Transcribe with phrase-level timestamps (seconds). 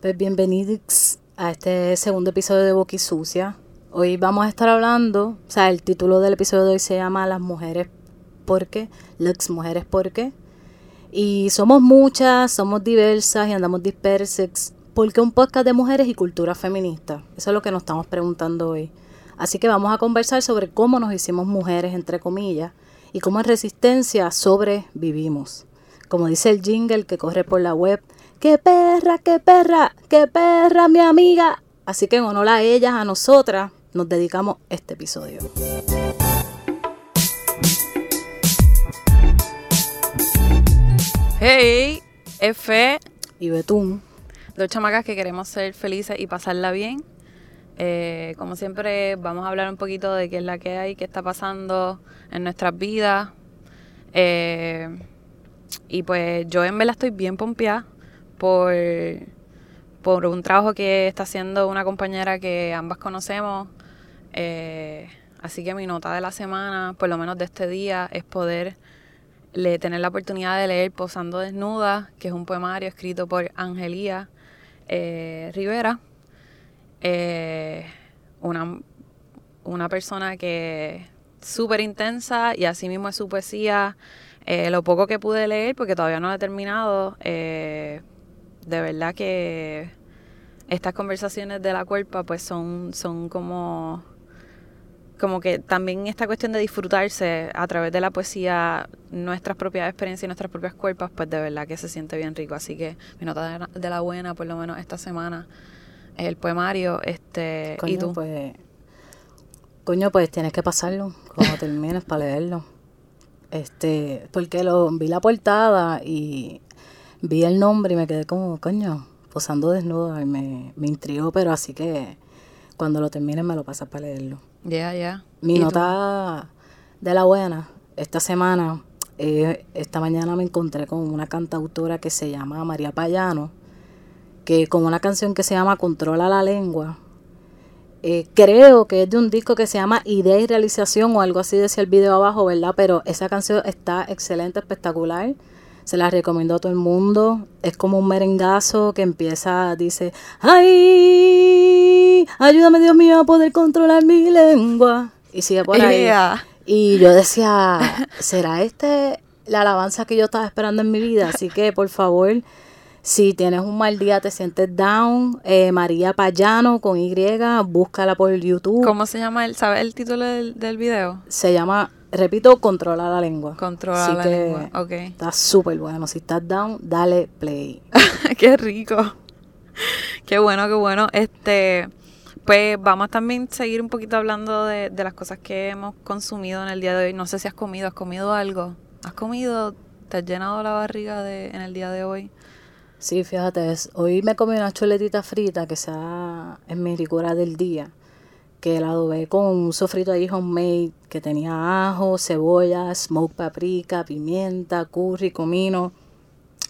[0.00, 3.56] Pues bienvenidos a este segundo episodio de Boqui Sucia.
[3.90, 7.26] Hoy vamos a estar hablando, o sea, el título del episodio de hoy se llama
[7.26, 7.88] Las mujeres
[8.44, 8.88] por qué,
[9.18, 10.32] las mujeres por qué.
[11.10, 14.72] Y somos muchas, somos diversas y andamos dispersas.
[14.94, 17.24] ¿Por qué un podcast de mujeres y cultura feminista?
[17.36, 18.92] Eso es lo que nos estamos preguntando hoy.
[19.36, 22.70] Así que vamos a conversar sobre cómo nos hicimos mujeres, entre comillas,
[23.12, 25.66] y cómo en resistencia sobrevivimos.
[26.08, 28.00] Como dice el jingle que corre por la web,
[28.40, 31.60] ¡Qué perra, qué perra, qué perra, mi amiga!
[31.84, 35.40] Así que en honor a ellas, a nosotras, nos dedicamos este episodio.
[41.40, 42.00] Hey,
[42.38, 43.00] F,
[43.40, 44.02] Y Betún,
[44.56, 47.02] dos chamacas que queremos ser felices y pasarla bien.
[47.76, 51.04] Eh, como siempre, vamos a hablar un poquito de qué es la que hay, qué
[51.04, 53.30] está pasando en nuestras vidas.
[54.12, 54.96] Eh,
[55.88, 57.84] y pues yo en verdad estoy bien pompeada
[58.38, 58.72] por,
[60.02, 63.68] por un trabajo que está haciendo una compañera que ambas conocemos.
[64.32, 65.08] Eh,
[65.40, 68.76] así que mi nota de la semana, por lo menos de este día, es poder
[69.52, 74.28] le, tener la oportunidad de leer Posando Desnuda, que es un poemario escrito por Angelía
[74.88, 76.00] eh, Rivera,
[77.00, 77.86] eh,
[78.40, 78.80] una,
[79.64, 81.06] una persona que
[81.40, 83.96] súper intensa y así mismo es su poesía.
[84.46, 88.00] Eh, lo poco que pude leer, porque todavía no lo he terminado, eh,
[88.68, 89.90] de verdad que
[90.68, 94.02] estas conversaciones de la cuerpa pues son, son como
[95.18, 100.24] como que también esta cuestión de disfrutarse a través de la poesía nuestras propias experiencias
[100.24, 102.54] y nuestras propias cuerpos, pues de verdad que se siente bien rico.
[102.54, 105.46] Así que mi nota de la, buena, por lo menos esta semana,
[106.16, 107.02] es el poemario.
[107.02, 108.12] Este, coño, ¿Y tú?
[108.12, 108.54] pues...
[109.84, 112.64] Coño, pues tienes que pasarlo cuando termines para leerlo.
[113.50, 116.60] Este, porque lo vi la portada y
[117.22, 121.52] vi el nombre y me quedé como, coño, posando desnudo y me, me intrigó, pero
[121.52, 122.16] así que
[122.76, 124.40] cuando lo termines me lo pasas para leerlo.
[124.64, 125.24] Ya, ya.
[125.40, 126.48] Mi nota
[127.00, 128.82] de la buena, esta semana,
[129.18, 133.50] eh, esta mañana me encontré con una cantautora que se llama María Payano,
[134.44, 136.98] que con una canción que se llama Controla la lengua,
[138.02, 141.40] eh, creo que es de un disco que se llama Idea y Realización o algo
[141.40, 142.74] así decía el video abajo, ¿verdad?
[142.76, 145.34] Pero esa canción está excelente, espectacular.
[145.88, 147.46] Se la recomiendo a todo el mundo.
[147.62, 152.26] Es como un merengazo que empieza, dice, ¡ay!
[152.38, 155.12] Ayúdame Dios mío a poder controlar mi lengua.
[155.32, 156.02] Y sigue por ahí.
[156.02, 156.44] Yeah.
[156.66, 157.80] Y yo decía,
[158.18, 161.30] ¿será este la alabanza que yo estaba esperando en mi vida?
[161.30, 162.42] Así que, por favor,
[163.00, 167.14] si tienes un mal día, te sientes down, eh, María Payano con Y,
[167.64, 168.84] búscala por YouTube.
[168.84, 171.22] ¿Cómo se llama el, ¿sabes el título del, del video?
[171.28, 173.56] Se llama, repito, Controla la lengua.
[173.56, 174.70] Controla Así la que lengua.
[174.74, 174.90] Ok.
[174.92, 176.06] Está súper bueno.
[176.06, 177.82] Si estás down, dale play.
[178.38, 178.96] qué rico.
[180.26, 181.06] Qué bueno, qué bueno.
[181.12, 181.88] Este,
[182.44, 186.62] pues vamos a también seguir un poquito hablando de, de las cosas que hemos consumido
[186.62, 187.12] en el día de hoy.
[187.12, 188.74] No sé si has comido, ¿has comido algo?
[189.04, 189.74] ¿Has comido?
[190.08, 192.30] ¿Te has llenado la barriga de, en el día de hoy?
[192.98, 197.56] Sí, fíjate, es- hoy me comí una chuletita frita que sea es mi ricura del
[197.56, 197.90] día,
[198.60, 204.84] que la adobé con un sofrito ahí homemade que tenía ajo, cebolla, smoke paprika, pimienta,
[204.84, 205.92] curry, comino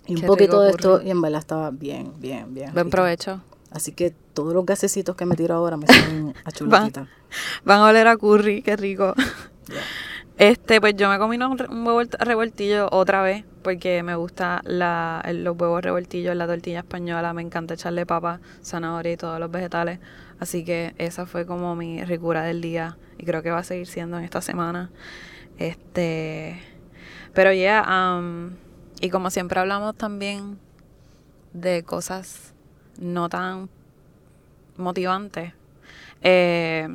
[0.07, 2.73] y un Qué poquito de esto y en verdad estaba bien, bien, bien.
[2.73, 3.41] Buen provecho.
[3.71, 7.09] Así que todos los gasecitos que me tiro ahora me son a chuletita.
[7.65, 9.15] Van a oler a curry, qué rico.
[10.39, 15.21] Este, pues yo me comí un, un huevo revoltillo otra vez, porque me gusta la,
[15.35, 19.99] los huevos revoltillos, la tortilla española, me encanta echarle papa, zanahoria y todos los vegetales.
[20.41, 23.87] Así que esa fue como mi ricura del día y creo que va a seguir
[23.87, 24.91] siendo en esta semana.
[25.59, 26.61] Este,
[27.35, 28.57] pero ya, am,
[29.01, 30.59] y como siempre hablamos también
[31.53, 32.55] de cosas
[33.01, 33.69] no tan
[34.77, 35.53] motivantes.
[36.23, 36.89] Eh,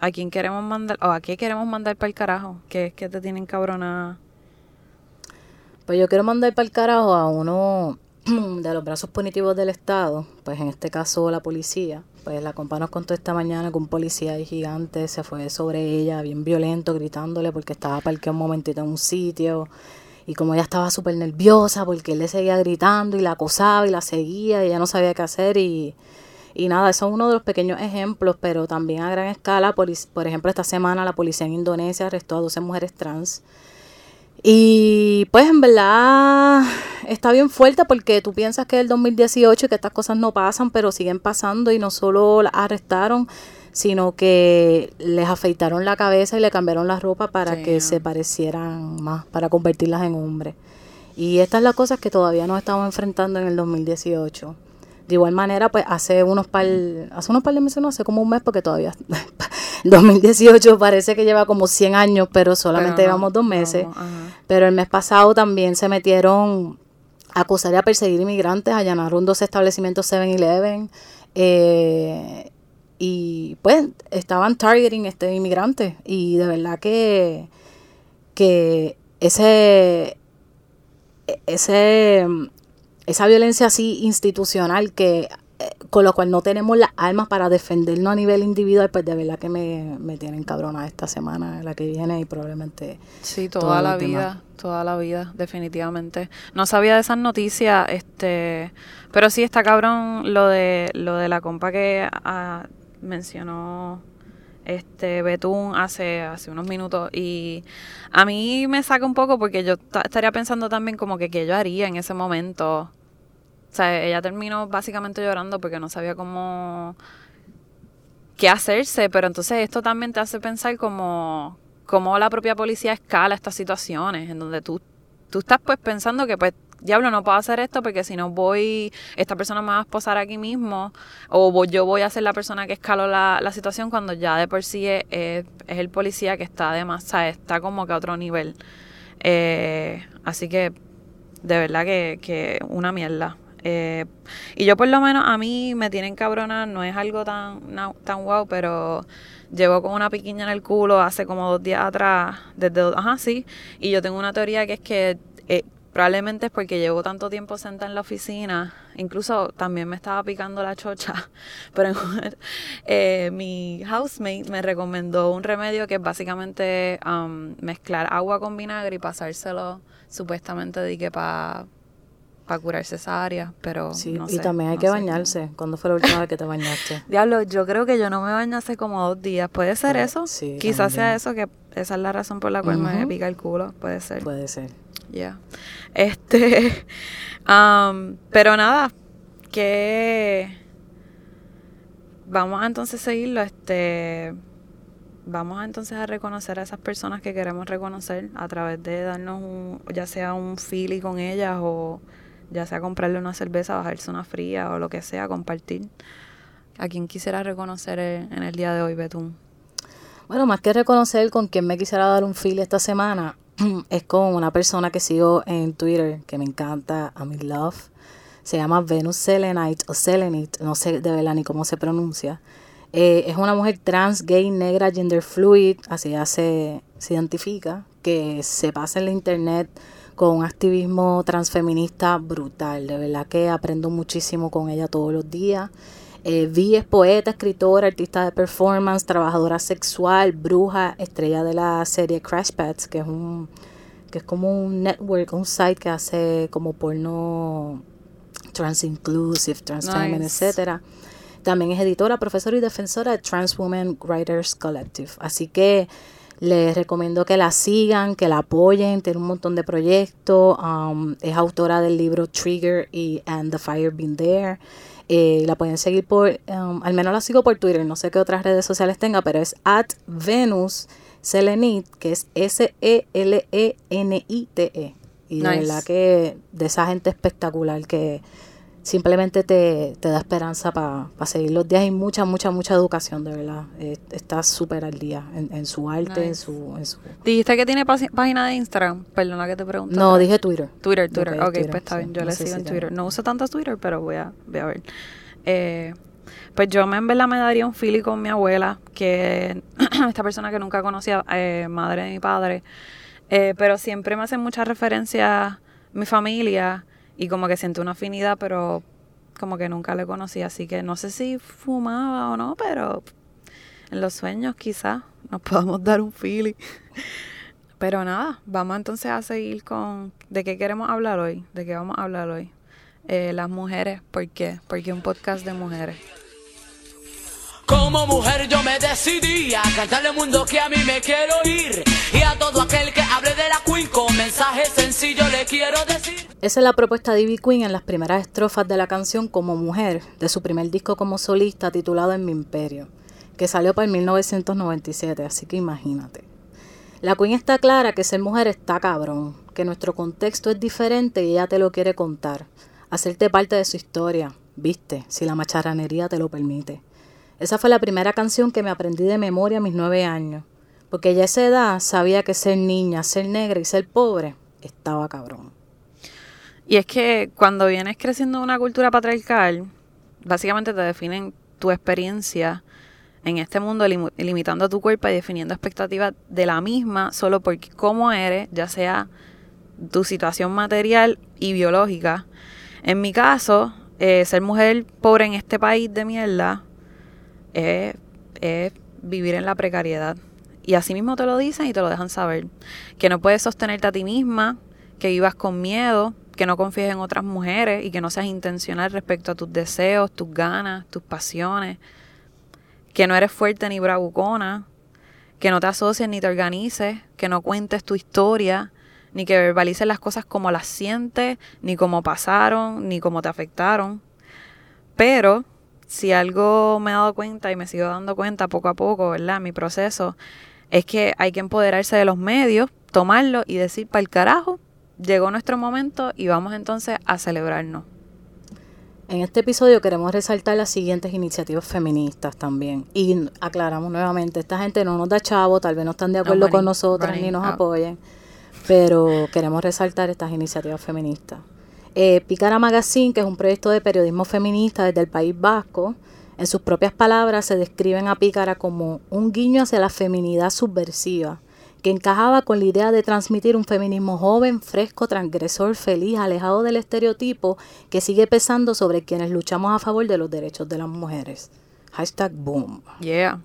[0.00, 0.98] ¿A quién queremos mandar?
[1.00, 2.60] ¿O a qué queremos mandar para el carajo?
[2.68, 4.18] Que es que te tienen cabrona.
[5.86, 7.98] Pues yo quiero mandar para el carajo a uno
[8.62, 12.02] de los brazos punitivos del Estado, pues en este caso la policía.
[12.24, 16.22] Pues la compa nos contó esta mañana que un policía gigante se fue sobre ella,
[16.22, 19.68] bien violento, gritándole porque estaba parqueado un momentito en un sitio.
[20.26, 23.90] Y como ella estaba súper nerviosa porque él le seguía gritando y la acosaba y
[23.90, 25.94] la seguía y ella no sabía qué hacer y,
[26.54, 29.90] y nada, eso es uno de los pequeños ejemplos, pero también a gran escala, por,
[30.14, 33.42] por ejemplo, esta semana la policía en Indonesia arrestó a 12 mujeres trans
[34.46, 36.64] y pues en verdad
[37.08, 40.32] está bien fuerte porque tú piensas que es el 2018 y que estas cosas no
[40.32, 43.26] pasan, pero siguen pasando y no solo las arrestaron,
[43.72, 49.02] sino que les afeitaron la cabeza y le cambiaron la ropa para que se parecieran
[49.02, 50.54] más, para convertirlas en hombres.
[51.16, 54.54] Y estas son las cosas que todavía nos estamos enfrentando en el 2018.
[55.08, 56.66] De igual manera, pues hace unos par,
[57.12, 58.94] hace unos par de meses, no, hace como un mes, porque todavía
[59.84, 63.86] 2018 parece que lleva como 100 años, pero solamente llevamos dos meses.
[64.46, 66.78] pero el mes pasado también se metieron
[67.32, 70.90] a acusar y a perseguir inmigrantes, allanaron dos establecimientos 7-Eleven.
[71.34, 72.50] Eh,
[72.98, 77.48] y pues estaban targeting este inmigrante y de verdad que
[78.34, 80.16] que ese
[81.46, 82.26] ese
[83.06, 85.28] esa violencia así institucional que
[85.90, 89.38] con lo cual no tenemos las armas para defendernos a nivel individual, pues de verdad
[89.38, 92.98] que me, me tienen cabrona esta semana, la que viene y probablemente...
[93.22, 96.30] Sí, toda la vida, toda la vida, definitivamente.
[96.54, 98.72] No sabía de esas noticias, este,
[99.12, 102.66] pero sí está cabrón lo de, lo de la compa que ah,
[103.00, 104.02] mencionó
[104.64, 107.64] este Betún hace, hace unos minutos y
[108.12, 111.54] a mí me saca un poco porque yo estaría pensando también como que qué yo
[111.54, 112.90] haría en ese momento
[113.74, 116.94] o sea, ella terminó básicamente llorando porque no sabía cómo
[118.36, 123.34] qué hacerse, pero entonces esto también te hace pensar como cómo la propia policía escala
[123.34, 124.80] estas situaciones en donde tú
[125.28, 128.92] tú estás pues pensando que pues diablo no puedo hacer esto porque si no voy
[129.16, 130.92] esta persona me va a esposar aquí mismo
[131.28, 134.46] o yo voy a ser la persona que escaló la, la situación cuando ya de
[134.46, 137.96] por sí es, es, el policía que está además, o sea, está como que a
[137.96, 138.54] otro nivel.
[139.18, 140.72] Eh, así que
[141.42, 144.04] de verdad que, que una mierda eh,
[144.54, 147.60] y yo por lo menos a mí me tienen cabrona, no es algo tan,
[148.04, 149.06] tan wow, pero
[149.50, 153.46] llevo con una piquiña en el culo hace como dos días atrás, desde, ajá, sí,
[153.80, 155.18] y yo tengo una teoría que es que
[155.48, 155.62] eh,
[155.94, 160.62] probablemente es porque llevo tanto tiempo sentada en la oficina, incluso también me estaba picando
[160.62, 161.30] la chocha,
[161.74, 161.92] pero
[162.86, 168.96] eh, mi housemate me recomendó un remedio que es básicamente um, mezclar agua con vinagre
[168.96, 171.66] y pasárselo supuestamente de que para
[172.46, 175.50] para curarse esa área, pero sí, no y también hay que bañarse.
[175.56, 177.02] ¿Cuándo fue la última vez que te bañaste?
[177.08, 179.48] Diablo, yo creo que yo no me baño hace como dos días.
[179.48, 180.26] ¿Puede ser eso?
[180.26, 180.58] Sí.
[180.60, 183.72] Quizás sea eso, que esa es la razón por la cual me pica el culo.
[183.80, 184.22] Puede ser.
[184.22, 184.70] Puede ser.
[185.10, 185.38] Ya.
[185.94, 186.84] Este.
[187.48, 188.90] um, pero nada,
[189.50, 190.58] que.
[192.26, 193.40] Vamos a entonces seguirlo.
[193.40, 194.34] Este.
[195.26, 199.80] Vamos entonces a reconocer a esas personas que queremos reconocer a través de darnos un,
[199.94, 202.02] ya sea un feeling con ellas o
[202.54, 205.88] ya sea comprarle una cerveza, bajarse una fría o lo que sea, compartir.
[206.78, 209.36] ¿A quién quisiera reconocer en el día de hoy, Betún?
[210.28, 213.36] Bueno, más que reconocer con quien me quisiera dar un feel esta semana,
[213.90, 217.90] es con una persona que sigo en Twitter, que me encanta, a mi love.
[218.44, 222.40] Se llama Venus Selenite o Selenite, no sé de verdad ni cómo se pronuncia.
[222.92, 228.42] Eh, es una mujer trans, gay, negra, gender fluid, así ya se, se identifica, que
[228.42, 229.68] se pasa en la internet
[230.14, 232.86] con un activismo transfeminista brutal.
[232.86, 235.70] De verdad que aprendo muchísimo con ella todos los días.
[236.24, 242.22] Eh, Vi es poeta, escritora, artista de performance, trabajadora sexual, bruja, estrella de la serie
[242.22, 243.48] Crash Pets, que es un
[244.10, 247.82] que es como un network, un site que hace como porno
[248.52, 250.80] trans inclusive, trans feminine, etcétera.
[251.42, 255.10] También es editora, profesora y defensora de Trans Women Writers Collective.
[255.18, 255.88] Así que
[256.40, 260.58] les recomiendo que la sigan, que la apoyen, tiene un montón de proyectos.
[260.58, 264.58] Um, es autora del libro Trigger y And the Fire Been There.
[265.08, 268.18] Eh, la pueden seguir por, um, al menos la sigo por Twitter, no sé qué
[268.18, 270.88] otras redes sociales tenga, pero es at Venus
[271.20, 273.02] Selenit, que es S-E-L-E-N-I-T-E.
[274.72, 274.94] -E.
[275.28, 278.22] Y de verdad que de esa gente espectacular que
[278.84, 283.34] simplemente te, te da esperanza para seguir los días y mucha, mucha, mucha educación, de
[283.34, 283.64] verdad.
[283.80, 286.98] Eh, está súper al día en, su arte, en, su, en su...
[287.24, 289.04] ¿Dijiste que tiene página de Instagram?
[289.14, 289.98] Perdona que te pregunto.
[289.98, 290.68] No, dije Twitter.
[290.82, 291.40] Twitter, Twitter.
[291.40, 292.12] ok, pues está bien.
[292.12, 292.92] Yo le sigo en Twitter.
[292.92, 294.82] No uso tanto Twitter, pero voy a, voy a ver.
[295.46, 295.94] Eh,
[296.54, 299.62] pues yo me, en verdad me daría un feeling con mi abuela, que
[300.08, 302.62] esta persona que nunca conocía, eh, madre de mi padre,
[303.30, 305.60] eh, pero siempre me hace mucha referencia
[305.94, 306.84] mi familia
[307.16, 308.82] y como que siento una afinidad, pero
[309.38, 313.02] como que nunca le conocí, así que no sé si fumaba o no, pero
[313.90, 316.54] en los sueños quizás nos podamos dar un feeling.
[317.78, 321.98] Pero nada, vamos entonces a seguir con de qué queremos hablar hoy, de qué vamos
[321.98, 322.50] a hablar hoy.
[323.08, 324.60] Eh, las mujeres, ¿por qué?
[324.68, 325.96] Porque un podcast de mujeres.
[327.66, 331.82] Como mujer yo me decidí a cantarle al mundo que a mí me quiero ir
[332.12, 336.28] y a todo aquel que hable de la Queen con mensaje sencillo le quiero decir.
[336.42, 339.56] Esa es la propuesta de Ivy Queen en las primeras estrofas de la canción Como
[339.56, 342.88] Mujer, de su primer disco como solista titulado En mi imperio,
[343.38, 346.24] que salió para el 1997, así que imagínate.
[347.00, 351.32] La Queen está clara que ser mujer está cabrón, que nuestro contexto es diferente y
[351.32, 352.46] ella te lo quiere contar,
[352.90, 356.82] hacerte parte de su historia, viste, si la macharranería te lo permite.
[357.40, 360.44] Esa fue la primera canción que me aprendí de memoria a mis nueve años,
[360.88, 365.08] porque ya a esa edad sabía que ser niña, ser negra y ser pobre estaba
[365.08, 365.52] cabrón.
[366.66, 369.64] Y es que cuando vienes creciendo en una cultura patriarcal,
[370.24, 372.62] básicamente te definen tu experiencia
[373.24, 373.86] en este mundo
[374.16, 379.08] limitando tu cuerpo y definiendo expectativas de la misma solo porque cómo eres, ya sea
[379.90, 382.26] tu situación material y biológica.
[382.82, 386.63] En mi caso, eh, ser mujer pobre en este país de mierda
[387.54, 387.94] es,
[388.40, 390.16] es vivir en la precariedad.
[390.62, 392.46] Y así mismo te lo dicen y te lo dejan saber.
[392.98, 394.56] Que no puedes sostenerte a ti misma,
[394.98, 398.90] que vivas con miedo, que no confíes en otras mujeres y que no seas intencional
[398.90, 401.78] respecto a tus deseos, tus ganas, tus pasiones,
[402.92, 404.66] que no eres fuerte ni bravucona,
[405.38, 408.72] que no te asocies ni te organices, que no cuentes tu historia,
[409.12, 414.00] ni que verbalices las cosas como las sientes, ni cómo pasaron, ni cómo te afectaron.
[414.96, 415.44] Pero
[415.86, 419.40] si algo me he dado cuenta y me sigo dando cuenta poco a poco, ¿verdad?
[419.40, 420.16] Mi proceso
[420.70, 424.58] es que hay que empoderarse de los medios, tomarlo y decir, para el carajo,
[424.98, 427.84] llegó nuestro momento y vamos entonces a celebrarnos.
[429.08, 432.86] En este episodio queremos resaltar las siguientes iniciativas feministas también.
[432.94, 436.48] Y aclaramos nuevamente, esta gente no nos da chavo, tal vez no están de acuerdo
[436.48, 437.98] con nosotras ni nos apoyen,
[438.66, 441.40] pero queremos resaltar estas iniciativas feministas.
[441.94, 445.94] Eh, Picara Magazine, que es un proyecto de periodismo feminista desde el País Vasco,
[446.36, 451.40] en sus propias palabras se describen a Pícara como un guiño hacia la feminidad subversiva,
[451.82, 456.76] que encajaba con la idea de transmitir un feminismo joven, fresco, transgresor, feliz, alejado del
[456.76, 457.56] estereotipo
[457.88, 461.50] que sigue pesando sobre quienes luchamos a favor de los derechos de las mujeres.
[461.92, 462.82] Hashtag boom.
[462.98, 463.40] Yeah.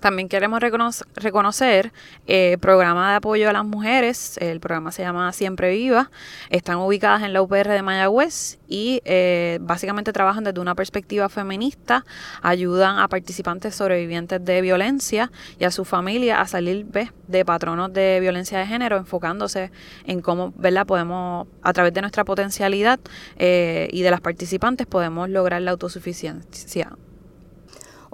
[0.00, 1.92] También queremos reconocer
[2.26, 4.38] el eh, programa de apoyo a las mujeres.
[4.38, 6.10] El programa se llama Siempre Viva.
[6.50, 12.04] Están ubicadas en la UPR de Mayagüez y eh, básicamente trabajan desde una perspectiva feminista.
[12.42, 18.18] Ayudan a participantes sobrevivientes de violencia y a su familia a salir de patronos de
[18.20, 19.70] violencia de género, enfocándose
[20.06, 20.86] en cómo ¿verdad?
[20.86, 23.00] podemos, a través de nuestra potencialidad
[23.38, 26.92] eh, y de las participantes, podemos lograr la autosuficiencia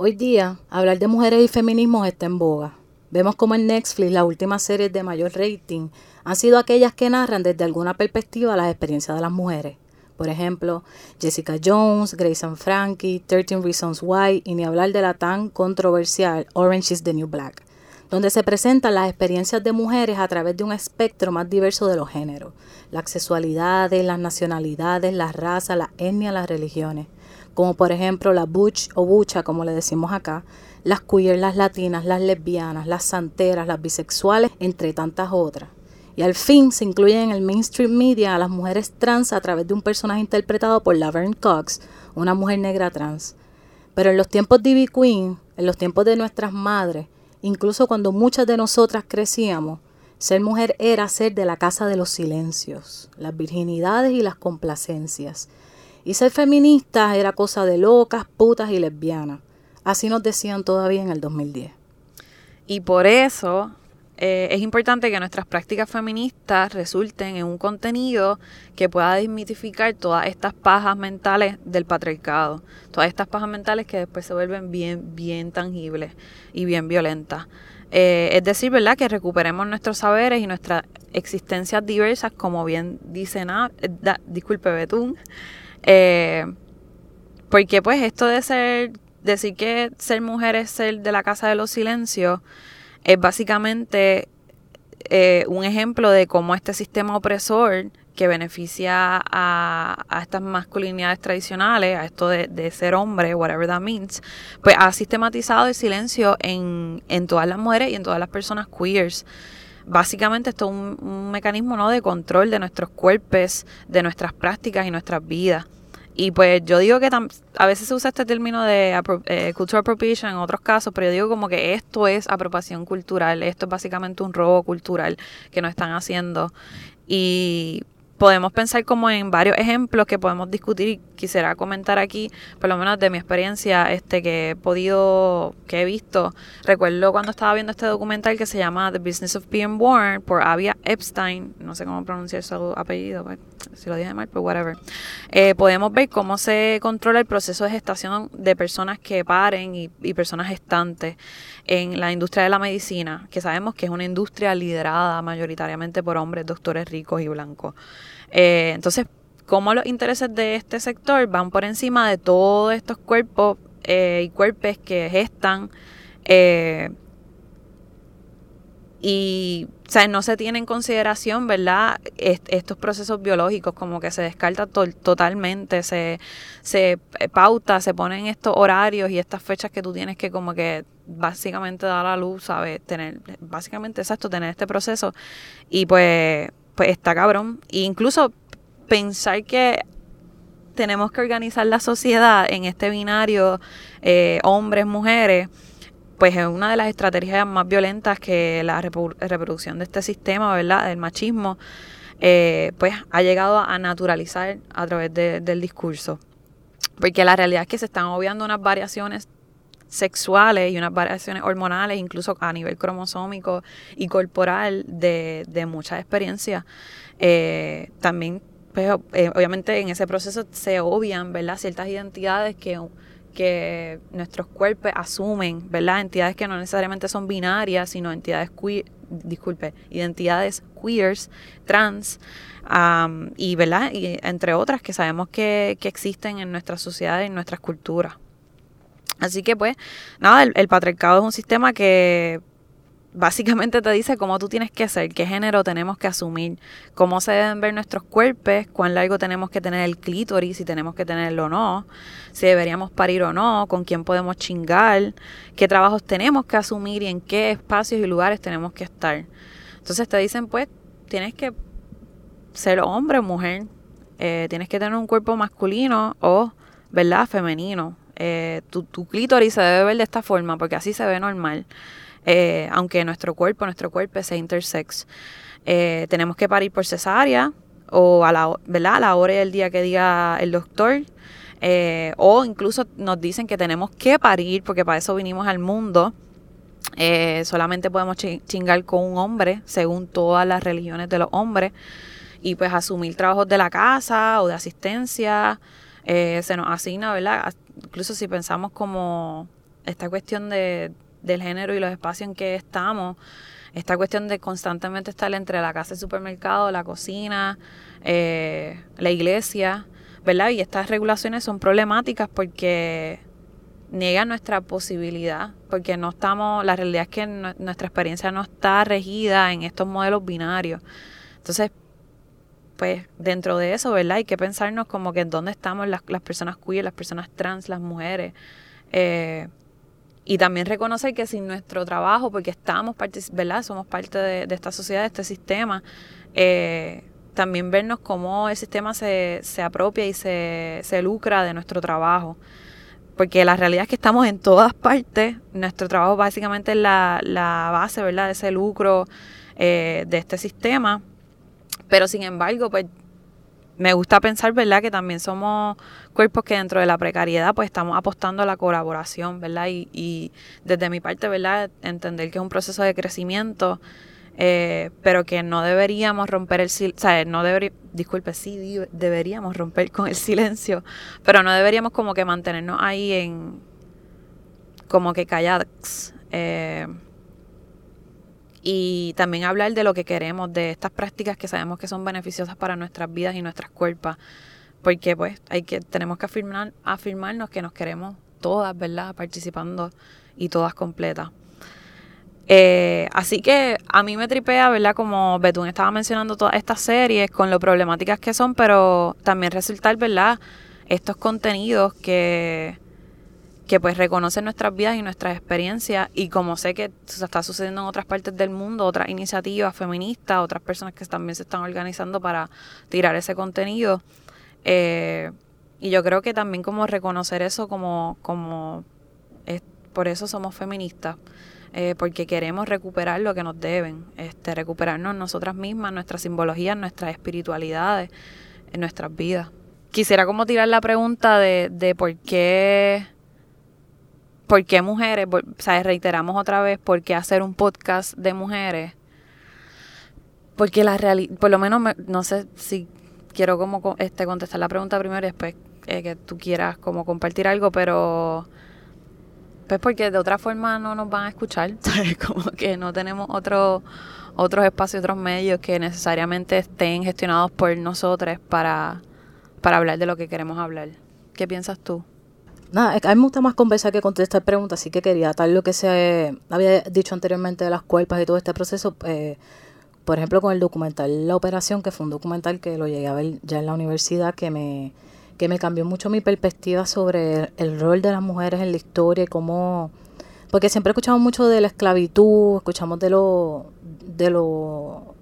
[0.04, 2.76] Hoy día, hablar de mujeres y feminismo está en boga.
[3.12, 5.90] Vemos como en Netflix las últimas series de mayor rating
[6.24, 9.76] han sido aquellas que narran desde alguna perspectiva las experiencias de las mujeres.
[10.16, 10.82] Por ejemplo,
[11.20, 16.48] Jessica Jones, Grace and Frankie, 13 Reasons Why y ni hablar de la tan controversial
[16.54, 17.62] Orange is the New Black,
[18.10, 21.94] donde se presentan las experiencias de mujeres a través de un espectro más diverso de
[21.94, 22.54] los géneros,
[22.90, 27.06] las sexualidades, las nacionalidades, las razas, las etnias, las religiones
[27.54, 30.44] como por ejemplo la butch o bucha, como le decimos acá,
[30.84, 35.68] las queer, las latinas, las lesbianas, las santeras, las bisexuales, entre tantas otras.
[36.16, 39.66] Y al fin se incluyen en el mainstream media a las mujeres trans a través
[39.66, 41.80] de un personaje interpretado por Laverne Cox,
[42.14, 43.34] una mujer negra trans.
[43.94, 47.06] Pero en los tiempos de Ivy Queen, en los tiempos de nuestras madres,
[47.40, 49.80] incluso cuando muchas de nosotras crecíamos,
[50.18, 55.48] ser mujer era ser de la casa de los silencios, las virginidades y las complacencias.
[56.04, 59.40] Y ser feminista era cosa de locas, putas y lesbianas.
[59.84, 61.72] Así nos decían todavía en el 2010.
[62.66, 63.72] Y por eso
[64.24, 68.38] eh, es importante que nuestras prácticas feministas resulten en un contenido
[68.76, 74.24] que pueda desmitificar todas estas pajas mentales del patriarcado, todas estas pajas mentales que después
[74.24, 76.12] se vuelven bien, bien tangibles
[76.52, 77.48] y bien violentas.
[77.90, 78.96] Eh, es decir, ¿verdad?
[78.96, 83.90] Que recuperemos nuestros saberes y nuestras existencias diversas, como bien dice, na, eh,
[84.26, 85.16] disculpe Betún,
[85.82, 86.46] eh,
[87.48, 91.54] porque pues esto de ser, decir que ser mujer es ser de la casa de
[91.54, 92.40] los silencios,
[93.04, 94.28] es básicamente
[95.10, 102.04] eh, un ejemplo de cómo este sistema opresor que beneficia a, estas masculinidades tradicionales, a
[102.04, 104.22] esto de, ser hombre, whatever that means,
[104.62, 108.66] pues ha sistematizado el silencio en, en todas las mujeres y en todas las personas
[108.68, 109.24] queers
[109.86, 111.88] básicamente esto es un, mecanismo ¿no?
[111.88, 115.66] de control de nuestros cuerpos, de nuestras prácticas y nuestras vidas.
[116.14, 117.08] Y pues yo digo que
[117.56, 121.12] a veces se usa este término de eh, cultural appropriation en otros casos, pero yo
[121.12, 125.16] digo como que esto es apropiación cultural, esto es básicamente un robo cultural
[125.50, 126.52] que nos están haciendo.
[127.06, 127.82] Y
[128.18, 132.76] podemos pensar como en varios ejemplos que podemos discutir y quisiera comentar aquí, por lo
[132.76, 136.32] menos de mi experiencia este que he podido, que he visto.
[136.64, 140.42] Recuerdo cuando estaba viendo este documental que se llama The Business of Being Born por
[140.42, 143.38] Avia Epstein, no sé cómo pronunciar su apellido, pues,
[143.74, 144.76] si lo dije mal, pues whatever.
[145.30, 149.88] Eh, podemos ver cómo se controla el proceso de gestación de personas que paren y,
[150.14, 151.16] personas gestantes
[151.66, 156.16] en la industria de la medicina, que sabemos que es una industria liderada mayoritariamente por
[156.16, 157.74] hombres, doctores ricos y blancos.
[158.30, 159.06] Eh, entonces,
[159.46, 164.30] cómo los intereses de este sector van por encima de todos estos cuerpos eh, y
[164.30, 165.70] cuerpos que gestan
[169.04, 172.00] y o no se tiene en consideración, ¿verdad?
[172.16, 176.20] estos procesos biológicos, como que se descarta totalmente, se,
[176.62, 176.98] se
[177.32, 181.84] pauta, se ponen estos horarios y estas fechas que tú tienes que como que básicamente
[181.84, 182.80] dar a luz, ¿sabes?
[182.80, 185.12] Tener, básicamente exacto, tener este proceso.
[185.68, 187.60] Y pues, pues está cabrón.
[187.68, 188.32] E incluso
[188.88, 189.80] pensar que
[190.74, 193.60] tenemos que organizar la sociedad en este binario
[194.00, 195.48] eh, hombres, mujeres,
[196.18, 200.86] pues es una de las estrategias más violentas que la reproducción de este sistema, ¿verdad?
[200.86, 201.58] Del machismo,
[202.20, 206.18] eh, pues ha llegado a naturalizar a través del discurso.
[207.00, 209.28] Porque la realidad es que se están obviando unas variaciones
[209.88, 213.62] sexuales y unas variaciones hormonales, incluso a nivel cromosómico
[213.96, 216.64] y corporal de, de muchas experiencias.
[217.18, 218.40] Eh, también,
[218.72, 221.58] pues, eh, obviamente en ese proceso se obvian, ¿verdad?
[221.58, 222.78] Ciertas identidades que
[223.32, 226.00] que nuestros cuerpos asumen, ¿verdad?
[226.00, 231.30] Entidades que no necesariamente son binarias, sino entidades queer, disculpe, identidades queers,
[231.64, 232.20] trans,
[233.36, 233.90] y, ¿verdad?
[233.92, 238.14] Y entre otras que sabemos que, que existen en nuestra sociedad y en nuestras culturas.
[239.18, 239.76] Así que pues,
[240.18, 242.40] nada, el patriarcado es un sistema que
[243.14, 246.58] básicamente te dice cómo tú tienes que ser, qué género tenemos que asumir,
[246.94, 250.94] cómo se deben ver nuestros cuerpos, cuán largo tenemos que tener el clítoris, si tenemos
[250.94, 251.86] que tenerlo o no,
[252.32, 255.14] si deberíamos parir o no, con quién podemos chingar,
[255.56, 259.24] qué trabajos tenemos que asumir y en qué espacios y lugares tenemos que estar.
[259.78, 260.68] Entonces te dicen, pues,
[261.08, 261.52] tienes que
[262.54, 263.64] ser hombre o mujer,
[264.18, 266.52] eh, tienes que tener un cuerpo masculino o,
[266.90, 267.96] ¿verdad?, femenino.
[268.16, 271.66] Eh, tu, tu clítoris se debe ver de esta forma porque así se ve normal.
[272.24, 275.06] Eh, aunque nuestro cuerpo, nuestro cuerpo sea intersex.
[275.64, 277.52] Eh, tenemos que parir por cesárea
[277.90, 278.96] o a la, ¿verdad?
[278.96, 281.02] a la hora del día que diga el doctor.
[281.60, 286.12] Eh, o incluso nos dicen que tenemos que parir porque para eso vinimos al mundo.
[287.44, 291.72] solamente podemos chingar con un hombre, según todas las religiones de los hombres,
[292.42, 295.60] y pues asumir trabajos de la casa o de asistencia.
[296.04, 297.54] se nos asigna, ¿verdad?
[297.82, 299.46] Incluso si pensamos como
[299.86, 303.16] esta cuestión de, del género y los espacios en que estamos,
[303.74, 307.58] esta cuestión de constantemente estar entre la casa, el supermercado, la cocina,
[308.04, 309.86] eh, la iglesia,
[310.24, 310.50] ¿verdad?
[310.50, 313.20] Y estas regulaciones son problemáticas porque
[313.90, 319.52] niegan nuestra posibilidad, porque no estamos, la realidad es que nuestra experiencia no está regida
[319.52, 320.82] en estos modelos binarios.
[321.36, 321.70] Entonces,
[322.76, 324.16] pues dentro de eso, ¿verdad?
[324.16, 327.68] Hay que pensarnos como que en dónde estamos las, las personas queer, las personas trans,
[327.68, 328.32] las mujeres.
[328.92, 329.48] Eh,
[330.24, 332.94] y también reconocer que sin nuestro trabajo, porque estamos,
[333.32, 333.62] ¿verdad?
[333.62, 335.82] Somos parte de, esta sociedad, de este sistema,
[336.34, 337.04] eh,
[337.34, 342.36] también vernos cómo el sistema se, se apropia y se, se, lucra de nuestro trabajo.
[343.16, 345.36] Porque la realidad es que estamos en todas partes.
[345.52, 348.26] Nuestro trabajo básicamente es la, la base, ¿verdad?
[348.26, 349.06] De ese lucro
[349.56, 351.02] eh, de este sistema.
[351.88, 352.86] Pero sin embargo, pues
[353.78, 354.82] me gusta pensar, ¿verdad?
[354.82, 355.76] Que también somos
[356.12, 359.68] cuerpos que dentro de la precariedad pues estamos apostando a la colaboración, ¿verdad?
[359.68, 360.32] Y, y
[360.64, 361.70] desde mi parte, ¿verdad?
[361.82, 363.80] Entender que es un proceso de crecimiento,
[364.38, 369.90] eh, pero que no deberíamos romper el silencio, sea, no debería, disculpe, sí, deberíamos romper
[369.90, 370.84] con el silencio,
[371.22, 373.60] pero no deberíamos como que mantenernos ahí en,
[374.88, 376.14] como que callados.
[376.30, 376.86] Eh,
[378.62, 382.56] y también hablar de lo que queremos, de estas prácticas que sabemos que son beneficiosas
[382.56, 384.16] para nuestras vidas y nuestras cuerpos,
[384.82, 389.14] porque pues hay que tenemos que afirmar afirmarnos que nos queremos todas, ¿verdad?
[389.14, 389.90] Participando
[390.36, 391.30] y todas completas.
[392.48, 394.94] Eh, así que a mí me tripea, ¿verdad?
[394.94, 399.96] Como Betún estaba mencionando todas estas series con lo problemáticas que son, pero también resultar,
[399.96, 400.38] ¿verdad?
[400.88, 402.78] Estos contenidos que
[403.72, 407.86] que pues reconocen nuestras vidas y nuestras experiencias y como sé que está sucediendo en
[407.86, 412.50] otras partes del mundo, otras iniciativas feministas, otras personas que también se están organizando para
[412.90, 414.02] tirar ese contenido.
[414.66, 415.32] Eh,
[415.80, 418.84] y yo creo que también como reconocer eso como, como
[419.46, 419.62] es,
[419.94, 421.16] por eso somos feministas,
[421.72, 427.10] eh, porque queremos recuperar lo que nos deben, este, recuperarnos nosotras mismas, nuestras simbologías, nuestras
[427.10, 428.10] espiritualidades,
[428.70, 429.48] en nuestras vidas.
[429.92, 433.06] Quisiera como tirar la pregunta de, de por qué
[434.52, 435.28] ¿por qué mujeres?
[435.32, 438.92] O reiteramos otra vez, ¿por qué hacer un podcast de mujeres?
[440.56, 442.86] Porque la realidad, por lo menos, no sé si
[443.32, 445.54] quiero como este, contestar la pregunta primero y después
[445.86, 448.46] eh, que tú quieras como compartir algo, pero
[449.68, 451.72] pues porque de otra forma no nos van a escuchar,
[452.26, 453.82] como que no tenemos otro,
[454.36, 459.00] otros espacios, otros medios que necesariamente estén gestionados por nosotros para,
[459.62, 460.90] para hablar de lo que queremos hablar.
[461.32, 462.04] ¿Qué piensas tú?
[462.72, 465.62] Nada, a mí me gusta más conversar que contestar preguntas, así que quería tal lo
[465.62, 468.96] que se había dicho anteriormente de las cuerpas y todo este proceso.
[469.04, 469.36] Eh,
[470.06, 473.12] por ejemplo, con el documental La Operación, que fue un documental que lo llegué a
[473.12, 474.92] ver ya en la universidad, que me,
[475.36, 479.24] que me cambió mucho mi perspectiva sobre el, rol de las mujeres en la historia
[479.24, 479.90] y cómo...
[480.50, 483.66] Porque siempre escuchamos mucho de la esclavitud, escuchamos de lo...
[483.82, 485.14] De lo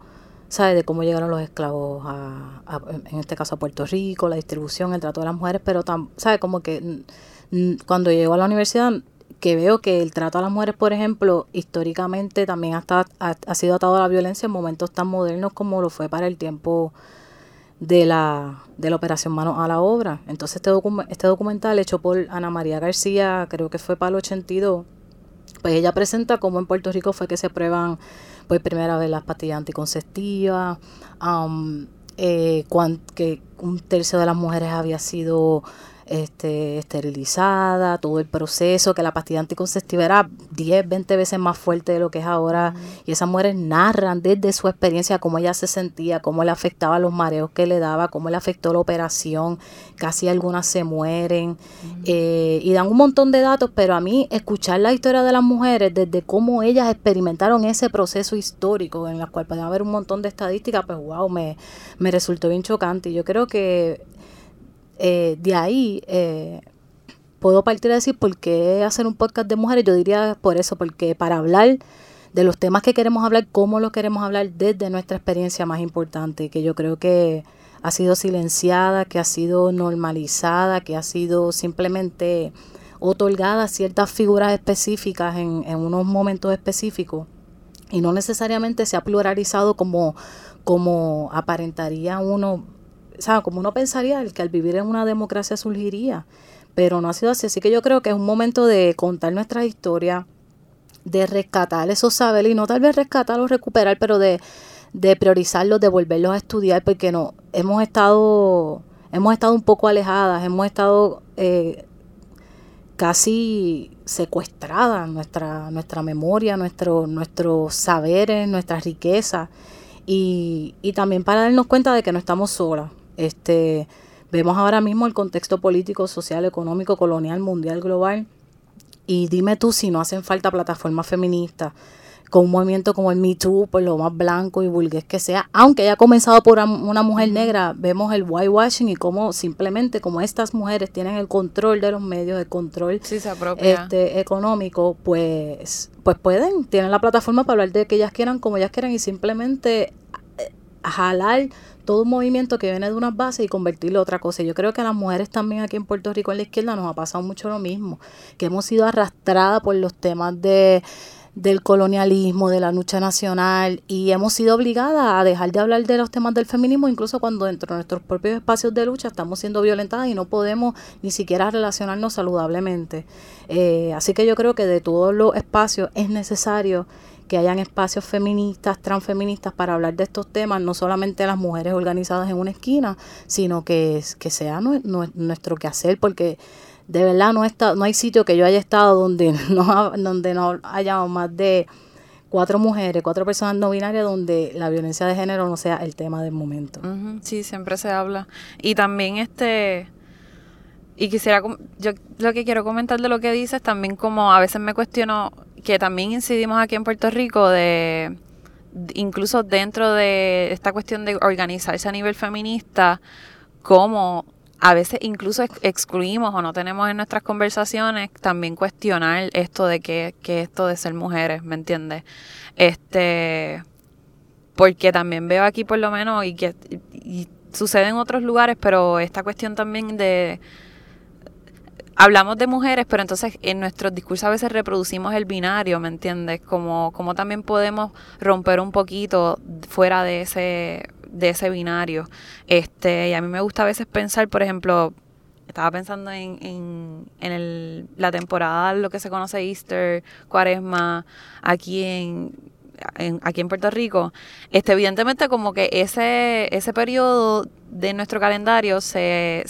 [0.49, 0.75] ¿sabes?
[0.75, 2.63] De cómo llegaron los esclavos a,
[3.11, 5.85] en este caso a Puerto Rico, la distribución, el trato de las mujeres, pero,
[6.17, 6.41] ¿sabes?
[6.41, 7.05] Como que
[7.87, 9.03] cuando llego a la universidad
[9.41, 12.85] que veo que el trato a las mujeres, por ejemplo, históricamente también ha,
[13.19, 16.37] ha, sido atado a la violencia en momentos tan modernos como lo fue para el
[16.37, 16.93] tiempo
[17.81, 20.21] de la, de la operación Mano a la Obra.
[20.29, 20.71] Entonces este,
[21.09, 24.85] este documental hecho por Ana María García, creo que fue para el 82,
[25.63, 27.99] pues ella presenta cómo en Puerto Rico fue que se prueban
[28.47, 30.79] por primera vez las pastillas anticonceptivas,
[32.17, 32.65] eh,
[33.15, 35.63] que un tercio de las mujeres había sido
[36.11, 41.93] este, esterilizada, todo el proceso, que la pastilla anticonceptiva era 10, 20 veces más fuerte
[41.93, 42.75] de lo que es ahora.
[43.07, 47.13] Y esas mujeres narran desde su experiencia cómo ella se sentía, cómo le afectaba los
[47.13, 49.61] mareos que le daba, cómo le afectó la operación,
[49.95, 51.57] casi algunas se mueren.
[52.05, 55.45] Eh, y dan un montón de datos, pero a mí escuchar la historia de las
[55.45, 60.23] mujeres, desde cómo ellas experimentaron ese proceso histórico, en el cual puede haber un montón
[60.23, 61.57] de estadísticas, pues wow, me,
[61.99, 63.11] me resultó bien chocante.
[63.11, 64.03] Y yo creo que
[65.03, 66.61] eh, de ahí eh,
[67.39, 69.85] puedo partir a decir por qué hacer un podcast de mujeres.
[69.85, 71.79] Yo diría por eso, porque para hablar
[72.35, 76.51] de los temas que queremos hablar, cómo los queremos hablar desde nuestra experiencia más importante,
[76.51, 77.45] que yo creo que
[77.83, 82.53] ha sido silenciada, que ha sido normalizada, que ha sido simplemente
[82.99, 87.27] otorgada ciertas figuras específicas en, en unos momentos específicos
[87.91, 90.15] y no necesariamente se ha pluralizado como,
[90.65, 92.65] como aparentaría uno
[93.29, 96.27] o como uno pensaría, el que al vivir en una democracia surgiría,
[96.75, 97.47] pero no ha sido así.
[97.47, 100.27] Así que yo creo que es un momento de contar nuestra historia,
[101.05, 104.41] de rescatar esos saberes y no tal vez rescatarlos, recuperar, pero de,
[104.93, 110.45] de priorizarlos, de volverlos a estudiar, porque no, hemos estado, hemos estado un poco alejadas,
[110.45, 111.85] hemos estado eh,
[112.97, 119.49] casi secuestradas nuestra, nuestra memoria, nuestro, nuestros saberes, nuestras riquezas.
[120.07, 123.87] Y, y también para darnos cuenta de que no estamos solas, este,
[124.33, 128.27] vemos ahora mismo el contexto político, social, económico, colonial, mundial, global.
[129.07, 131.73] Y dime tú si no hacen falta plataformas feministas
[132.31, 135.51] con un movimiento como el Me Too, por lo más blanco y vulgués que sea,
[135.53, 140.55] aunque haya comenzado por una mujer negra, vemos el whitewashing y cómo simplemente como estas
[140.55, 143.01] mujeres tienen el control de los medios, el control
[143.59, 148.57] este, económico, pues, pues pueden, tienen la plataforma para hablar de que ellas quieran como
[148.57, 149.93] ellas quieran y simplemente
[150.39, 150.53] eh,
[150.85, 151.49] jalar
[151.85, 154.43] todo un movimiento que viene de unas bases y convertirlo en otra cosa.
[154.43, 156.91] Yo creo que a las mujeres también aquí en Puerto Rico en la izquierda nos
[156.91, 158.01] ha pasado mucho lo mismo,
[158.37, 160.83] que hemos sido arrastradas por los temas de
[161.35, 165.97] del colonialismo, de la lucha nacional y hemos sido obligadas a dejar de hablar de
[165.97, 169.63] los temas del feminismo incluso cuando dentro de nuestros propios espacios de lucha estamos siendo
[169.63, 173.07] violentadas y no podemos ni siquiera relacionarnos saludablemente.
[173.49, 176.87] Eh, así que yo creo que de todos los espacios es necesario
[177.31, 182.29] que hayan espacios feministas, transfeministas para hablar de estos temas, no solamente las mujeres organizadas
[182.29, 186.39] en una esquina, sino que, que sea nuestro quehacer, porque
[186.89, 190.59] de verdad no, está, no hay sitio que yo haya estado donde no, donde no
[190.65, 191.69] haya más de
[192.31, 196.25] cuatro mujeres, cuatro personas no binarias donde la violencia de género no sea el tema
[196.25, 196.81] del momento.
[197.23, 198.27] sí, siempre se habla.
[198.61, 199.87] Y también este
[200.97, 201.43] y quisiera,
[201.79, 205.33] yo lo que quiero comentar de lo que dices, también como a veces me cuestiono
[205.61, 208.17] que también incidimos aquí en Puerto Rico de,
[208.95, 213.01] incluso dentro de esta cuestión de organizarse a nivel feminista,
[213.63, 214.25] como
[214.61, 220.15] a veces incluso excluimos o no tenemos en nuestras conversaciones también cuestionar esto de que,
[220.23, 222.05] que esto de ser mujeres, ¿me entiendes?
[222.57, 223.63] Este,
[224.55, 226.55] porque también veo aquí por lo menos y que
[226.93, 230.41] y sucede en otros lugares, pero esta cuestión también de
[231.97, 236.41] hablamos de mujeres, pero entonces en nuestros discursos a veces reproducimos el binario, ¿me entiendes?
[236.41, 242.09] Como, como también podemos romper un poquito fuera de ese, de ese binario.
[242.47, 244.93] Este, y a mí me gusta a veces pensar, por ejemplo,
[245.47, 251.05] estaba pensando en, en, en el, la temporada, lo que se conoce Easter, Cuaresma,
[251.43, 252.33] aquí en,
[253.23, 254.13] aquí en Puerto Rico,
[254.53, 259.45] este, evidentemente como que ese, ese periodo de nuestro calendario se,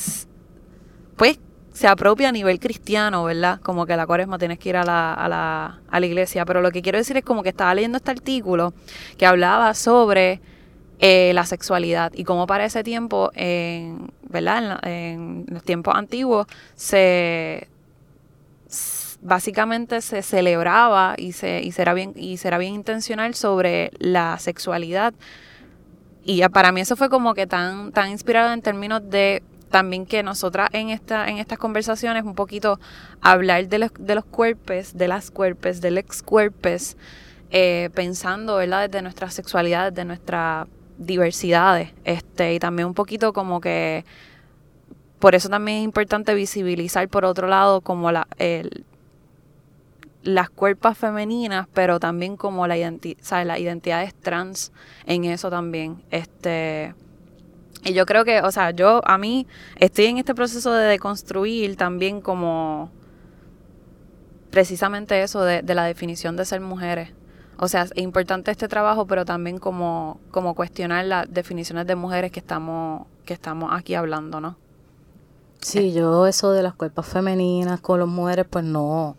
[1.17, 1.39] pues
[1.81, 3.59] se apropia a nivel cristiano, ¿verdad?
[3.63, 6.45] Como que la cuaresma tienes que ir a la, a, la, a la iglesia.
[6.45, 8.75] Pero lo que quiero decir es como que estaba leyendo este artículo
[9.17, 10.43] que hablaba sobre
[10.99, 14.79] eh, la sexualidad y cómo para ese tiempo en, ¿verdad?
[14.87, 17.67] En, los tiempos antiguos se
[19.23, 25.15] básicamente se celebraba y se y será bien y será bien intencional sobre la sexualidad
[26.25, 30.23] y para mí eso fue como que tan tan inspirado en términos de también que
[30.23, 32.79] nosotras en esta en estas conversaciones un poquito
[33.21, 36.97] hablar de los, de los cuerpos, de las cuerpos, del ex cuerpos,
[37.51, 38.89] eh, pensando, ¿verdad?
[38.89, 40.67] Desde nuestra sexualidad, desde nuestras
[40.99, 44.05] diversidades, este, y también un poquito como que
[45.19, 48.85] por eso también es importante visibilizar por otro lado como la, el,
[50.23, 54.73] las cuerpas femeninas, pero también como la las identidades trans
[55.07, 56.03] en eso también.
[56.11, 56.95] Este,
[57.85, 61.77] y yo creo que, o sea, yo a mí estoy en este proceso de deconstruir
[61.77, 62.91] también como
[64.51, 67.11] precisamente eso de, la definición de ser mujeres.
[67.57, 72.33] O sea, es importante este trabajo, pero también como, como cuestionar las definiciones de mujeres
[72.33, 74.57] que estamos, que estamos aquí hablando, ¿no?
[75.61, 79.17] Sí, yo eso de las cuerpas femeninas con las mujeres, pues no,